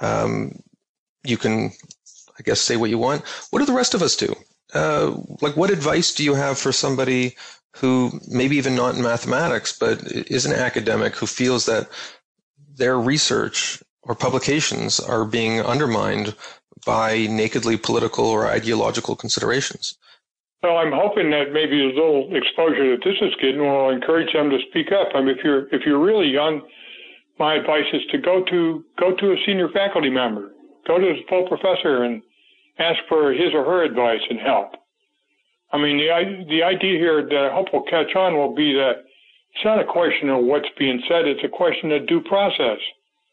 um, 0.02 0.60
you 1.24 1.38
can, 1.38 1.72
I 2.38 2.44
guess, 2.44 2.60
say 2.60 2.76
what 2.76 2.90
you 2.90 2.98
want. 2.98 3.24
What 3.52 3.60
do 3.60 3.66
the 3.66 3.74
rest 3.74 3.94
of 3.94 4.02
us 4.02 4.16
do? 4.16 4.36
Uh, 4.74 5.16
like, 5.42 5.56
what 5.56 5.70
advice 5.70 6.14
do 6.14 6.24
you 6.24 6.34
have 6.34 6.58
for 6.58 6.72
somebody 6.72 7.36
who 7.78 8.20
maybe 8.28 8.58
even 8.58 8.76
not 8.76 8.96
in 8.96 9.02
mathematics, 9.02 9.78
but 9.78 10.02
is 10.04 10.46
an 10.46 10.54
academic 10.54 11.16
who 11.16 11.28
feels 11.28 11.66
that 11.66 11.90
their 12.76 13.00
research 13.00 13.82
or 14.02 14.16
publications 14.16 15.00
are 15.00 15.26
being 15.26 15.62
undermined 15.62 16.36
by 16.86 17.28
nakedly 17.28 17.78
political 17.78 18.26
or 18.26 18.48
ideological 18.48 19.16
considerations. 19.16 19.98
Well, 20.64 20.78
I'm 20.78 20.94
hoping 20.94 21.30
that 21.32 21.54
maybe 21.54 21.82
a 21.82 21.94
little 21.94 22.30
exposure 22.36 22.90
that 22.96 23.04
this 23.04 23.18
is 23.22 23.36
getting 23.42 23.60
will 23.60 23.90
encourage 23.90 24.34
them 24.34 24.50
to 24.50 24.58
speak 24.70 24.92
up. 24.92 25.10
I 25.14 25.22
mean, 25.22 25.38
if 25.38 25.44
you're 25.44 25.68
if 25.74 25.86
you're 25.86 26.00
really 26.00 26.28
young, 26.28 26.62
my 27.38 27.56
advice 27.56 27.86
is 27.94 28.02
to 28.12 28.18
go 28.18 28.44
to 28.50 28.84
go 29.00 29.16
to 29.16 29.32
a 29.32 29.38
senior 29.46 29.70
faculty 29.70 30.10
member, 30.10 30.52
go 30.88 30.98
to 30.98 31.06
a 31.06 31.26
full 31.30 31.48
professor, 31.48 32.04
and 32.04 32.22
ask 32.80 32.98
for 33.08 33.32
his 33.32 33.54
or 33.54 33.64
her 33.64 33.84
advice 33.84 34.22
and 34.30 34.40
help. 34.40 34.74
I 35.72 35.78
mean, 35.78 35.98
the 35.98 36.10
the 36.50 36.64
idea 36.64 36.98
here 36.98 37.22
that 37.22 37.50
I 37.52 37.54
hope 37.54 37.74
will 37.74 37.84
catch 37.84 38.16
on 38.16 38.36
will 38.36 38.56
be 38.56 38.74
that 38.74 39.06
it's 39.54 39.66
not 39.66 39.80
a 39.80 39.86
question 39.86 40.30
of 40.30 40.44
what's 40.44 40.70
being 40.80 41.02
said; 41.08 41.28
it's 41.28 41.44
a 41.44 41.50
question 41.50 41.92
of 41.92 42.08
due 42.08 42.22
process. 42.22 42.80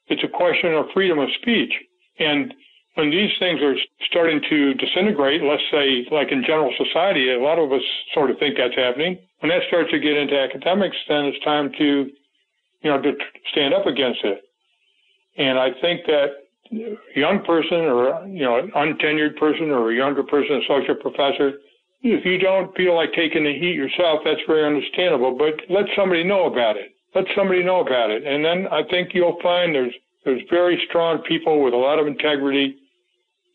It's 0.09 0.25
a 0.25 0.29
question 0.29 0.75
of 0.75 0.87
freedom 0.93 1.19
of 1.19 1.29
speech, 1.41 1.73
and 2.19 2.53
when 2.95 3.11
these 3.11 3.31
things 3.39 3.61
are 3.63 3.75
starting 4.09 4.41
to 4.51 4.75
disintegrate, 4.75 5.43
let's 5.43 5.63
say 5.71 6.07
like 6.11 6.31
in 6.31 6.45
general 6.45 6.73
society, 6.77 7.33
a 7.33 7.41
lot 7.41 7.59
of 7.59 7.73
us 7.73 7.83
sort 8.13 8.31
of 8.31 8.39
think 8.39 8.57
that's 8.57 8.77
happening. 8.77 9.19
When 9.41 9.51
that 9.51 9.63
starts 9.69 9.91
to 9.91 9.99
get 9.99 10.17
into 10.17 10.39
academics, 10.39 10.97
then 11.09 11.25
it's 11.25 11.43
time 11.45 11.73
to, 11.79 12.11
you 12.83 12.91
know, 12.91 13.01
to 13.01 13.13
stand 13.51 13.73
up 13.75 13.87
against 13.87 14.21
it. 14.25 14.43
And 15.39 15.59
I 15.59 15.71
think 15.81 16.05
that 16.07 16.27
a 16.71 17.19
young 17.19 17.43
person 17.45 17.79
or, 17.89 18.27
you 18.27 18.45
know, 18.45 18.59
an 18.59 18.71
untenured 18.77 19.37
person 19.37 19.71
or 19.71 19.91
a 19.91 19.97
younger 19.97 20.23
person, 20.23 20.63
associate 20.63 21.01
professor, 21.01 21.59
if 22.03 22.25
you 22.27 22.39
don't 22.39 22.75
feel 22.77 22.95
like 22.95 23.13
taking 23.15 23.45
the 23.45 23.53
heat 23.53 23.75
yourself, 23.75 24.21
that's 24.25 24.41
very 24.47 24.67
understandable, 24.67 25.39
but 25.39 25.55
let 25.71 25.87
somebody 25.97 26.25
know 26.25 26.47
about 26.47 26.77
it. 26.77 26.93
Let 27.15 27.25
somebody 27.37 27.63
know 27.63 27.81
about 27.81 28.11
it. 28.11 28.27
And 28.27 28.45
then 28.45 28.67
I 28.69 28.83
think 28.91 29.11
you'll 29.15 29.39
find 29.43 29.75
there's, 29.75 29.95
there's 30.25 30.43
very 30.51 30.83
strong 30.89 31.23
people 31.23 31.63
with 31.63 31.73
a 31.73 31.77
lot 31.77 31.99
of 31.99 32.07
integrity 32.07 32.77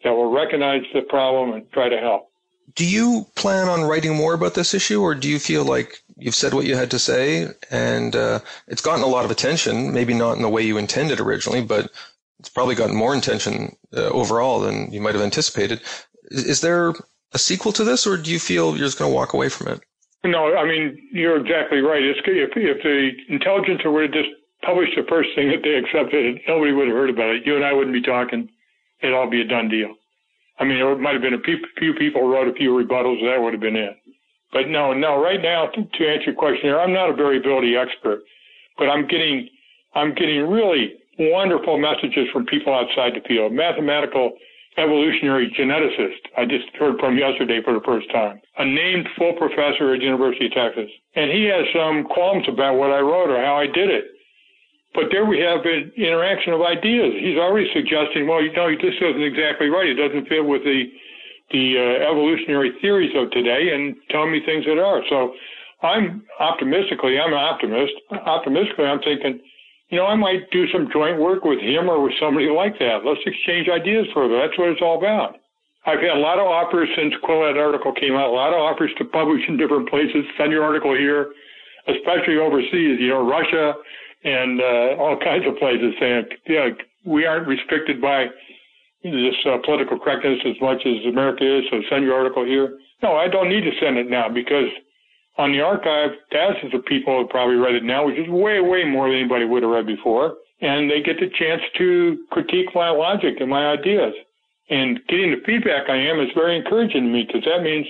that 0.04 0.12
will 0.12 0.32
recognize 0.32 0.84
the 0.94 1.02
problem 1.02 1.54
and 1.54 1.72
try 1.72 1.90
to 1.90 1.98
help. 1.98 2.32
Do 2.76 2.86
you 2.86 3.26
plan 3.36 3.70
on 3.70 3.84
writing 3.84 4.16
more 4.16 4.34
about 4.34 4.54
this 4.54 4.74
issue, 4.74 5.02
or 5.02 5.16
do 5.16 5.30
you 5.30 5.40
feel 5.40 5.64
like 5.64 6.04
you've 6.18 6.36
said 6.36 6.54
what 6.54 6.66
you 6.66 6.76
had 6.76 6.92
to 6.92 7.00
say 7.00 7.48
and 7.72 8.16
uh, 8.16 8.40
it's 8.68 8.82
gotten 8.82 9.04
a 9.04 9.08
lot 9.08 9.26
of 9.26 9.32
attention? 9.32 9.94
Maybe 9.94 10.14
not 10.14 10.36
in 10.36 10.42
the 10.42 10.50
way 10.50 10.62
you 10.62 10.78
intended 10.78 11.20
originally, 11.20 11.62
but 11.62 11.90
it's 12.40 12.50
probably 12.50 12.76
gotten 12.76 12.96
more 12.96 13.16
attention 13.16 13.76
uh, 13.96 14.10
overall 14.10 14.60
than 14.60 14.92
you 14.92 15.02
might 15.02 15.16
have 15.16 15.24
anticipated. 15.24 15.82
Is, 16.30 16.44
is, 16.44 16.62
there 16.62 16.94
a 17.34 17.40
sequel 17.40 17.72
to 17.74 17.84
this, 17.84 18.06
or 18.06 18.18
do 18.18 18.32
you 18.32 18.40
feel 18.40 18.72
you're 18.72 18.86
just 18.86 19.00
going 19.00 19.10
to 19.10 19.16
walk 19.16 19.34
away 19.34 19.50
from 19.50 19.70
it? 19.70 19.82
No, 20.24 20.56
I 20.56 20.68
mean 20.68 21.10
you're 21.12 21.40
exactly 21.40 21.80
right. 21.80 22.04
It's, 22.04 22.20
if, 22.26 22.52
if 22.56 22.84
the 22.84 23.12
Intelligencer 23.30 23.90
were 23.90 24.08
to 24.08 24.14
just 24.14 24.30
publish 24.62 24.90
the 24.96 25.04
first 25.08 25.30
thing 25.36 25.50
that 25.50 25.64
they 25.64 25.76
accepted, 25.76 26.42
nobody 26.48 26.74
would 26.74 26.88
have 26.88 26.96
heard 26.96 27.10
about 27.10 27.36
it. 27.36 27.46
You 27.46 27.56
and 27.56 27.64
I 27.64 27.74
wouldn't 27.74 27.94
be 27.94 28.02
talking 28.02 28.50
it'd 29.02 29.16
all 29.16 29.30
be 29.30 29.42
a 29.42 29.48
done 29.48 29.70
deal. 29.70 29.94
I 30.60 30.64
mean, 30.64 30.78
it 30.78 31.00
might 31.00 31.14
have 31.14 31.22
been 31.22 31.36
a 31.36 31.46
few 31.78 31.94
people 31.94 32.28
wrote 32.28 32.48
a 32.48 32.54
few 32.54 32.72
rebuttals. 32.72 33.22
That 33.22 33.42
would 33.42 33.54
have 33.54 33.62
been 33.62 33.76
it. 33.76 33.96
But 34.52 34.70
no, 34.70 34.94
no. 34.94 35.22
Right 35.22 35.42
now, 35.42 35.68
to, 35.68 35.84
to 35.84 36.08
answer 36.08 36.32
your 36.32 36.36
question 36.36 36.66
here, 36.66 36.80
I'm 36.80 36.94
not 36.94 37.10
a 37.10 37.14
variability 37.14 37.76
expert, 37.76 38.22
but 38.78 38.90
I'm 38.90 39.08
getting, 39.08 39.50
I'm 39.94 40.16
getting 40.16 40.50
really 40.50 40.96
wonderful 41.20 41.78
messages 41.78 42.28
from 42.32 42.46
people 42.46 42.74
outside 42.74 43.14
the 43.14 43.28
field. 43.28 43.54
Mathematical 43.54 44.34
evolutionary 44.78 45.50
geneticist 45.58 46.22
I 46.38 46.46
just 46.46 46.70
heard 46.78 47.00
from 47.00 47.18
yesterday 47.18 47.62
for 47.64 47.74
the 47.74 47.82
first 47.86 48.10
time. 48.12 48.40
A 48.58 48.66
named 48.66 49.08
full 49.18 49.34
professor 49.34 49.94
at 49.94 50.02
University 50.02 50.46
of 50.46 50.54
Texas. 50.54 50.90
And 51.16 51.32
he 51.32 51.46
has 51.46 51.66
some 51.74 52.06
qualms 52.06 52.46
about 52.48 52.78
what 52.78 52.92
I 52.92 53.00
wrote 53.00 53.30
or 53.30 53.44
how 53.44 53.58
I 53.58 53.66
did 53.66 53.90
it. 53.90 54.06
But 54.98 55.14
there 55.14 55.30
we 55.30 55.38
have 55.46 55.62
an 55.62 55.94
interaction 55.94 56.58
of 56.58 56.66
ideas. 56.66 57.14
He's 57.22 57.38
already 57.38 57.70
suggesting, 57.70 58.26
well, 58.26 58.42
you 58.42 58.50
know, 58.50 58.66
this 58.74 58.98
isn't 58.98 59.22
exactly 59.22 59.70
right. 59.70 59.86
It 59.86 60.02
doesn't 60.02 60.26
fit 60.26 60.42
with 60.42 60.66
the 60.66 60.90
the 61.54 61.78
uh, 61.78 62.12
evolutionary 62.12 62.74
theories 62.82 63.14
of 63.16 63.30
today, 63.30 63.72
and 63.72 63.96
telling 64.10 64.34
me 64.34 64.42
things 64.44 64.66
that 64.66 64.82
are. 64.82 65.00
So 65.08 65.32
I'm 65.86 66.26
optimistically, 66.42 67.22
I'm 67.22 67.32
an 67.32 67.40
optimist. 67.40 67.94
Optimistically, 68.12 68.84
I'm 68.84 69.00
thinking, 69.00 69.40
you 69.94 70.02
know, 70.02 70.08
I 70.10 70.16
might 70.16 70.50
do 70.52 70.68
some 70.74 70.90
joint 70.92 71.22
work 71.22 71.46
with 71.46 71.62
him 71.62 71.88
or 71.88 72.02
with 72.02 72.18
somebody 72.20 72.50
like 72.50 72.76
that. 72.80 73.06
Let's 73.06 73.22
exchange 73.24 73.70
ideas 73.70 74.10
further. 74.18 74.36
That's 74.36 74.58
what 74.58 74.74
it's 74.74 74.82
all 74.82 74.98
about. 74.98 75.38
I've 75.86 76.02
had 76.02 76.18
a 76.18 76.20
lot 76.20 76.42
of 76.42 76.50
offers 76.50 76.90
since 76.98 77.14
Quillette 77.24 77.56
article 77.56 77.94
came 77.94 78.18
out, 78.18 78.28
a 78.28 78.36
lot 78.36 78.52
of 78.52 78.60
offers 78.60 78.92
to 78.98 79.06
publish 79.06 79.46
in 79.48 79.56
different 79.56 79.88
places. 79.88 80.26
Send 80.36 80.52
your 80.52 80.66
article 80.66 80.98
here, 80.98 81.32
especially 81.88 82.42
overseas. 82.42 83.00
You 83.00 83.16
know, 83.16 83.24
Russia, 83.24 83.78
and 84.24 84.62
uh, 84.62 85.02
all 85.02 85.18
kinds 85.18 85.46
of 85.48 85.58
places 85.58 85.94
saying, 86.00 86.26
yeah, 86.48 86.70
we 87.06 87.26
aren't 87.26 87.48
restricted 87.48 88.02
by 88.02 88.28
this 89.04 89.36
uh, 89.46 89.58
political 89.64 90.00
correctness 90.00 90.40
as 90.46 90.56
much 90.62 90.82
as 90.86 91.06
America 91.08 91.44
is, 91.46 91.64
so 91.70 91.82
send 91.90 92.04
your 92.04 92.16
article 92.16 92.46
here. 92.46 92.78
No, 93.04 93.16
I 93.16 93.28
don't 93.28 93.50
need 93.50 93.62
to 93.62 93.72
send 93.80 93.98
it 93.98 94.10
now 94.10 94.28
because 94.28 94.70
on 95.38 95.52
the 95.52 95.60
arXiv, 95.60 96.16
thousands 96.32 96.74
of 96.74 96.84
people 96.86 97.22
have 97.22 97.30
probably 97.30 97.56
read 97.56 97.76
it 97.76 97.84
now, 97.84 98.08
which 98.08 98.18
is 98.18 98.28
way, 98.28 98.60
way 98.60 98.84
more 98.84 99.08
than 99.08 99.20
anybody 99.20 99.46
would 99.46 99.64
have 99.64 99.72
read 99.72 99.86
before. 99.86 100.36
And 100.62 100.90
they 100.90 101.02
get 101.02 101.18
the 101.20 101.30
chance 101.38 101.62
to 101.78 102.26
critique 102.32 102.74
my 102.74 102.90
logic 102.90 103.36
and 103.40 103.50
my 103.50 103.68
ideas. 103.68 104.14
And 104.70 105.00
getting 105.08 105.32
the 105.32 105.46
feedback 105.46 105.90
I 105.90 105.96
am 105.96 106.20
is 106.20 106.34
very 106.34 106.58
encouraging 106.58 107.04
to 107.04 107.10
me 107.10 107.24
because 107.26 107.46
that 107.46 107.62
means 107.62 107.86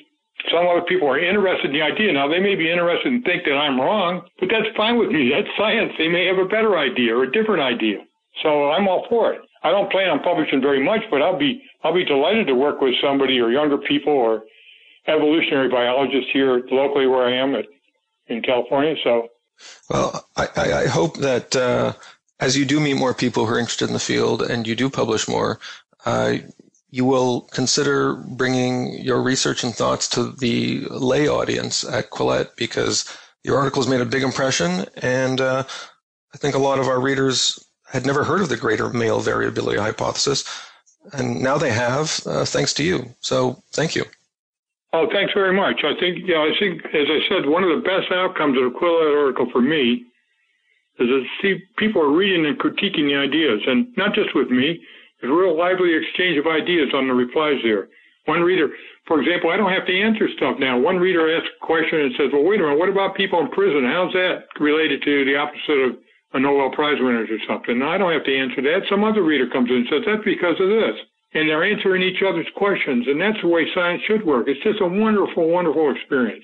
some 0.51 0.67
other 0.67 0.85
people 0.87 1.07
are 1.07 1.19
interested 1.19 1.71
in 1.71 1.73
the 1.73 1.81
idea. 1.81 2.13
Now, 2.13 2.27
they 2.27 2.39
may 2.39 2.55
be 2.55 2.69
interested 2.69 3.11
and 3.11 3.23
think 3.23 3.43
that 3.45 3.57
I'm 3.57 3.79
wrong, 3.79 4.21
but 4.39 4.49
that's 4.49 4.69
fine 4.75 4.97
with 4.97 5.09
me. 5.09 5.31
That's 5.33 5.47
science. 5.57 5.93
They 5.97 6.07
may 6.07 6.25
have 6.27 6.37
a 6.37 6.45
better 6.45 6.77
idea 6.77 7.15
or 7.15 7.23
a 7.23 7.31
different 7.31 7.61
idea. 7.61 8.05
So 8.43 8.71
I'm 8.71 8.87
all 8.87 9.05
for 9.09 9.33
it. 9.33 9.41
I 9.63 9.71
don't 9.71 9.91
plan 9.91 10.09
on 10.09 10.21
publishing 10.21 10.61
very 10.61 10.83
much, 10.83 11.01
but 11.09 11.21
I'll 11.21 11.37
be 11.37 11.63
I'll 11.83 11.93
be 11.93 12.05
delighted 12.05 12.47
to 12.47 12.55
work 12.55 12.81
with 12.81 12.93
somebody 13.01 13.39
or 13.39 13.49
younger 13.49 13.77
people 13.77 14.13
or 14.13 14.43
evolutionary 15.07 15.69
biologists 15.69 16.29
here 16.31 16.61
locally 16.69 17.07
where 17.07 17.25
I 17.25 17.35
am 17.35 17.55
at, 17.55 17.65
in 18.27 18.41
California. 18.41 18.95
So, 19.03 19.29
well, 19.89 20.27
I, 20.35 20.47
I 20.55 20.87
hope 20.87 21.17
that 21.17 21.55
uh, 21.55 21.93
as 22.39 22.57
you 22.57 22.65
do 22.65 22.79
meet 22.79 22.95
more 22.95 23.13
people 23.13 23.45
who 23.45 23.53
are 23.53 23.59
interested 23.59 23.87
in 23.87 23.93
the 23.93 23.99
field 23.99 24.41
and 24.41 24.67
you 24.67 24.75
do 24.75 24.89
publish 24.89 25.27
more, 25.27 25.59
uh, 26.05 26.35
you 26.89 27.05
will 27.05 27.41
consider 27.51 28.15
bringing 28.15 28.93
your 28.93 29.21
research 29.21 29.63
and 29.63 29.75
thoughts 29.75 30.07
to 30.09 30.31
the 30.31 30.85
lay 30.89 31.27
audience 31.27 31.83
at 31.83 32.11
Quillette 32.11 32.55
because 32.55 33.05
your 33.43 33.57
article 33.57 33.81
has 33.81 33.89
made 33.89 34.01
a 34.01 34.05
big 34.05 34.23
impression, 34.23 34.85
and 34.97 35.41
uh, 35.41 35.63
I 36.33 36.37
think 36.37 36.55
a 36.55 36.59
lot 36.59 36.79
of 36.79 36.87
our 36.87 36.99
readers 36.99 37.63
had 37.91 38.05
never 38.05 38.23
heard 38.23 38.41
of 38.41 38.49
the 38.49 38.57
greater 38.57 38.89
male 38.89 39.19
variability 39.19 39.79
hypothesis, 39.79 40.43
and 41.13 41.41
now 41.41 41.57
they 41.57 41.71
have, 41.71 42.19
uh, 42.25 42.45
thanks 42.45 42.73
to 42.73 42.83
you. 42.83 43.15
So, 43.21 43.63
thank 43.71 43.95
you. 43.95 44.03
Oh, 44.93 45.07
thanks 45.11 45.33
very 45.33 45.53
much. 45.53 45.81
I 45.83 45.93
think, 45.99 46.19
yeah, 46.25 46.39
I 46.39 46.51
think, 46.59 46.83
as 46.85 47.07
I 47.09 47.19
said, 47.29 47.45
one 47.45 47.63
of 47.63 47.69
the 47.69 47.83
best 47.83 48.11
outcomes 48.11 48.57
of 48.57 48.71
the 48.71 48.79
Quillette 48.79 49.21
article 49.21 49.49
for 49.51 49.61
me 49.61 50.05
is 50.99 51.09
see 51.41 51.61
people 51.77 52.01
are 52.01 52.11
reading 52.11 52.45
and 52.45 52.57
critiquing 52.57 53.07
the 53.07 53.15
ideas, 53.15 53.61
and 53.67 53.87
not 53.97 54.15
just 54.15 54.33
with 54.33 54.49
me. 54.49 54.81
There's 55.19 55.31
a 55.31 55.35
real 55.35 55.57
lively 55.57 55.95
exchange 55.95 56.37
of 56.37 56.47
ideas 56.47 56.93
on 56.93 57.07
the 57.07 57.13
replies 57.13 57.59
there. 57.63 57.89
One 58.25 58.41
reader, 58.41 58.69
for 59.07 59.21
example, 59.21 59.49
I 59.49 59.57
don't 59.57 59.71
have 59.71 59.87
to 59.87 59.99
answer 59.99 60.27
stuff 60.35 60.59
now. 60.59 60.77
One 60.77 60.97
reader 60.97 61.33
asks 61.33 61.49
a 61.49 61.65
question 61.65 62.01
and 62.01 62.13
says, 62.17 62.29
well, 62.33 62.43
wait 62.43 62.59
a 62.59 62.63
minute, 62.63 62.77
what 62.77 62.89
about 62.89 63.15
people 63.15 63.39
in 63.39 63.49
prison? 63.49 63.85
How's 63.85 64.13
that 64.13 64.47
related 64.59 65.01
to 65.03 65.25
the 65.25 65.37
opposite 65.37 65.79
of 65.79 65.97
a 66.33 66.39
Nobel 66.39 66.75
Prize 66.75 66.99
winners 66.99 67.29
or 67.31 67.39
something? 67.47 67.81
I 67.81 67.97
don't 67.97 68.11
have 68.11 68.25
to 68.25 68.37
answer 68.37 68.61
that. 68.61 68.83
Some 68.89 69.03
other 69.03 69.23
reader 69.23 69.47
comes 69.49 69.69
in 69.69 69.77
and 69.77 69.87
says, 69.89 70.03
that's 70.05 70.25
because 70.25 70.59
of 70.59 70.67
this. 70.67 70.97
And 71.33 71.47
they're 71.49 71.63
answering 71.63 72.03
each 72.03 72.21
other's 72.21 72.47
questions. 72.55 73.07
And 73.07 73.19
that's 73.19 73.39
the 73.41 73.47
way 73.47 73.65
science 73.73 74.01
should 74.03 74.25
work. 74.25 74.47
It's 74.47 74.61
just 74.61 74.81
a 74.81 74.87
wonderful, 74.87 75.47
wonderful 75.49 75.95
experience. 75.95 76.43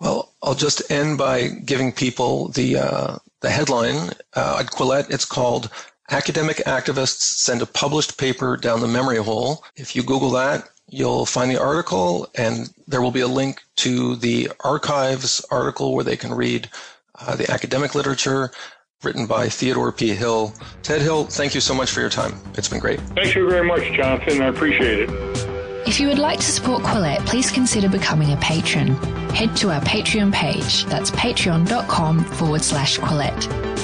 Well, 0.00 0.32
I'll 0.42 0.54
just 0.54 0.90
end 0.90 1.16
by 1.16 1.48
giving 1.64 1.92
people 1.92 2.48
the, 2.48 2.76
uh, 2.76 3.18
the 3.40 3.50
headline 3.50 4.10
uh, 4.34 4.58
at 4.60 4.66
Quillette. 4.66 5.10
It's 5.10 5.24
called 5.24 5.70
Academic 6.10 6.58
Activists 6.58 7.22
Send 7.22 7.62
a 7.62 7.66
Published 7.66 8.18
Paper 8.18 8.56
Down 8.56 8.80
the 8.80 8.88
Memory 8.88 9.16
Hole. 9.18 9.64
If 9.76 9.96
you 9.96 10.02
Google 10.02 10.30
that, 10.30 10.68
you'll 10.88 11.26
find 11.26 11.50
the 11.50 11.60
article 11.60 12.28
and 12.34 12.72
there 12.86 13.00
will 13.02 13.10
be 13.10 13.20
a 13.20 13.28
link 13.28 13.62
to 13.76 14.16
the 14.16 14.50
arXiv's 14.60 15.44
article 15.50 15.94
where 15.94 16.04
they 16.04 16.16
can 16.16 16.32
read 16.32 16.68
uh, 17.20 17.36
the 17.36 17.50
academic 17.50 17.94
literature 17.94 18.50
written 19.02 19.26
by 19.26 19.48
Theodore 19.48 19.92
P. 19.92 20.14
Hill. 20.14 20.52
Ted 20.82 21.02
Hill, 21.02 21.24
thank 21.24 21.54
you 21.54 21.60
so 21.60 21.74
much 21.74 21.90
for 21.90 22.00
your 22.00 22.10
time. 22.10 22.34
It's 22.54 22.68
been 22.68 22.80
great. 22.80 23.00
Thank 23.00 23.34
you 23.34 23.48
very 23.48 23.66
much, 23.66 23.82
Jonathan. 23.92 24.42
I 24.42 24.48
appreciate 24.48 25.08
it. 25.08 25.54
If 25.86 26.00
you 26.00 26.08
would 26.08 26.18
like 26.18 26.40
to 26.40 26.46
support 26.46 26.82
Quillette, 26.82 27.26
please 27.26 27.50
consider 27.50 27.90
becoming 27.90 28.32
a 28.32 28.36
patron. 28.38 28.94
Head 29.34 29.54
to 29.56 29.70
our 29.70 29.82
Patreon 29.82 30.32
page. 30.32 30.86
That's 30.86 31.10
patreon.com 31.10 32.24
forward 32.24 32.62
slash 32.62 32.98
Quillette. 32.98 33.83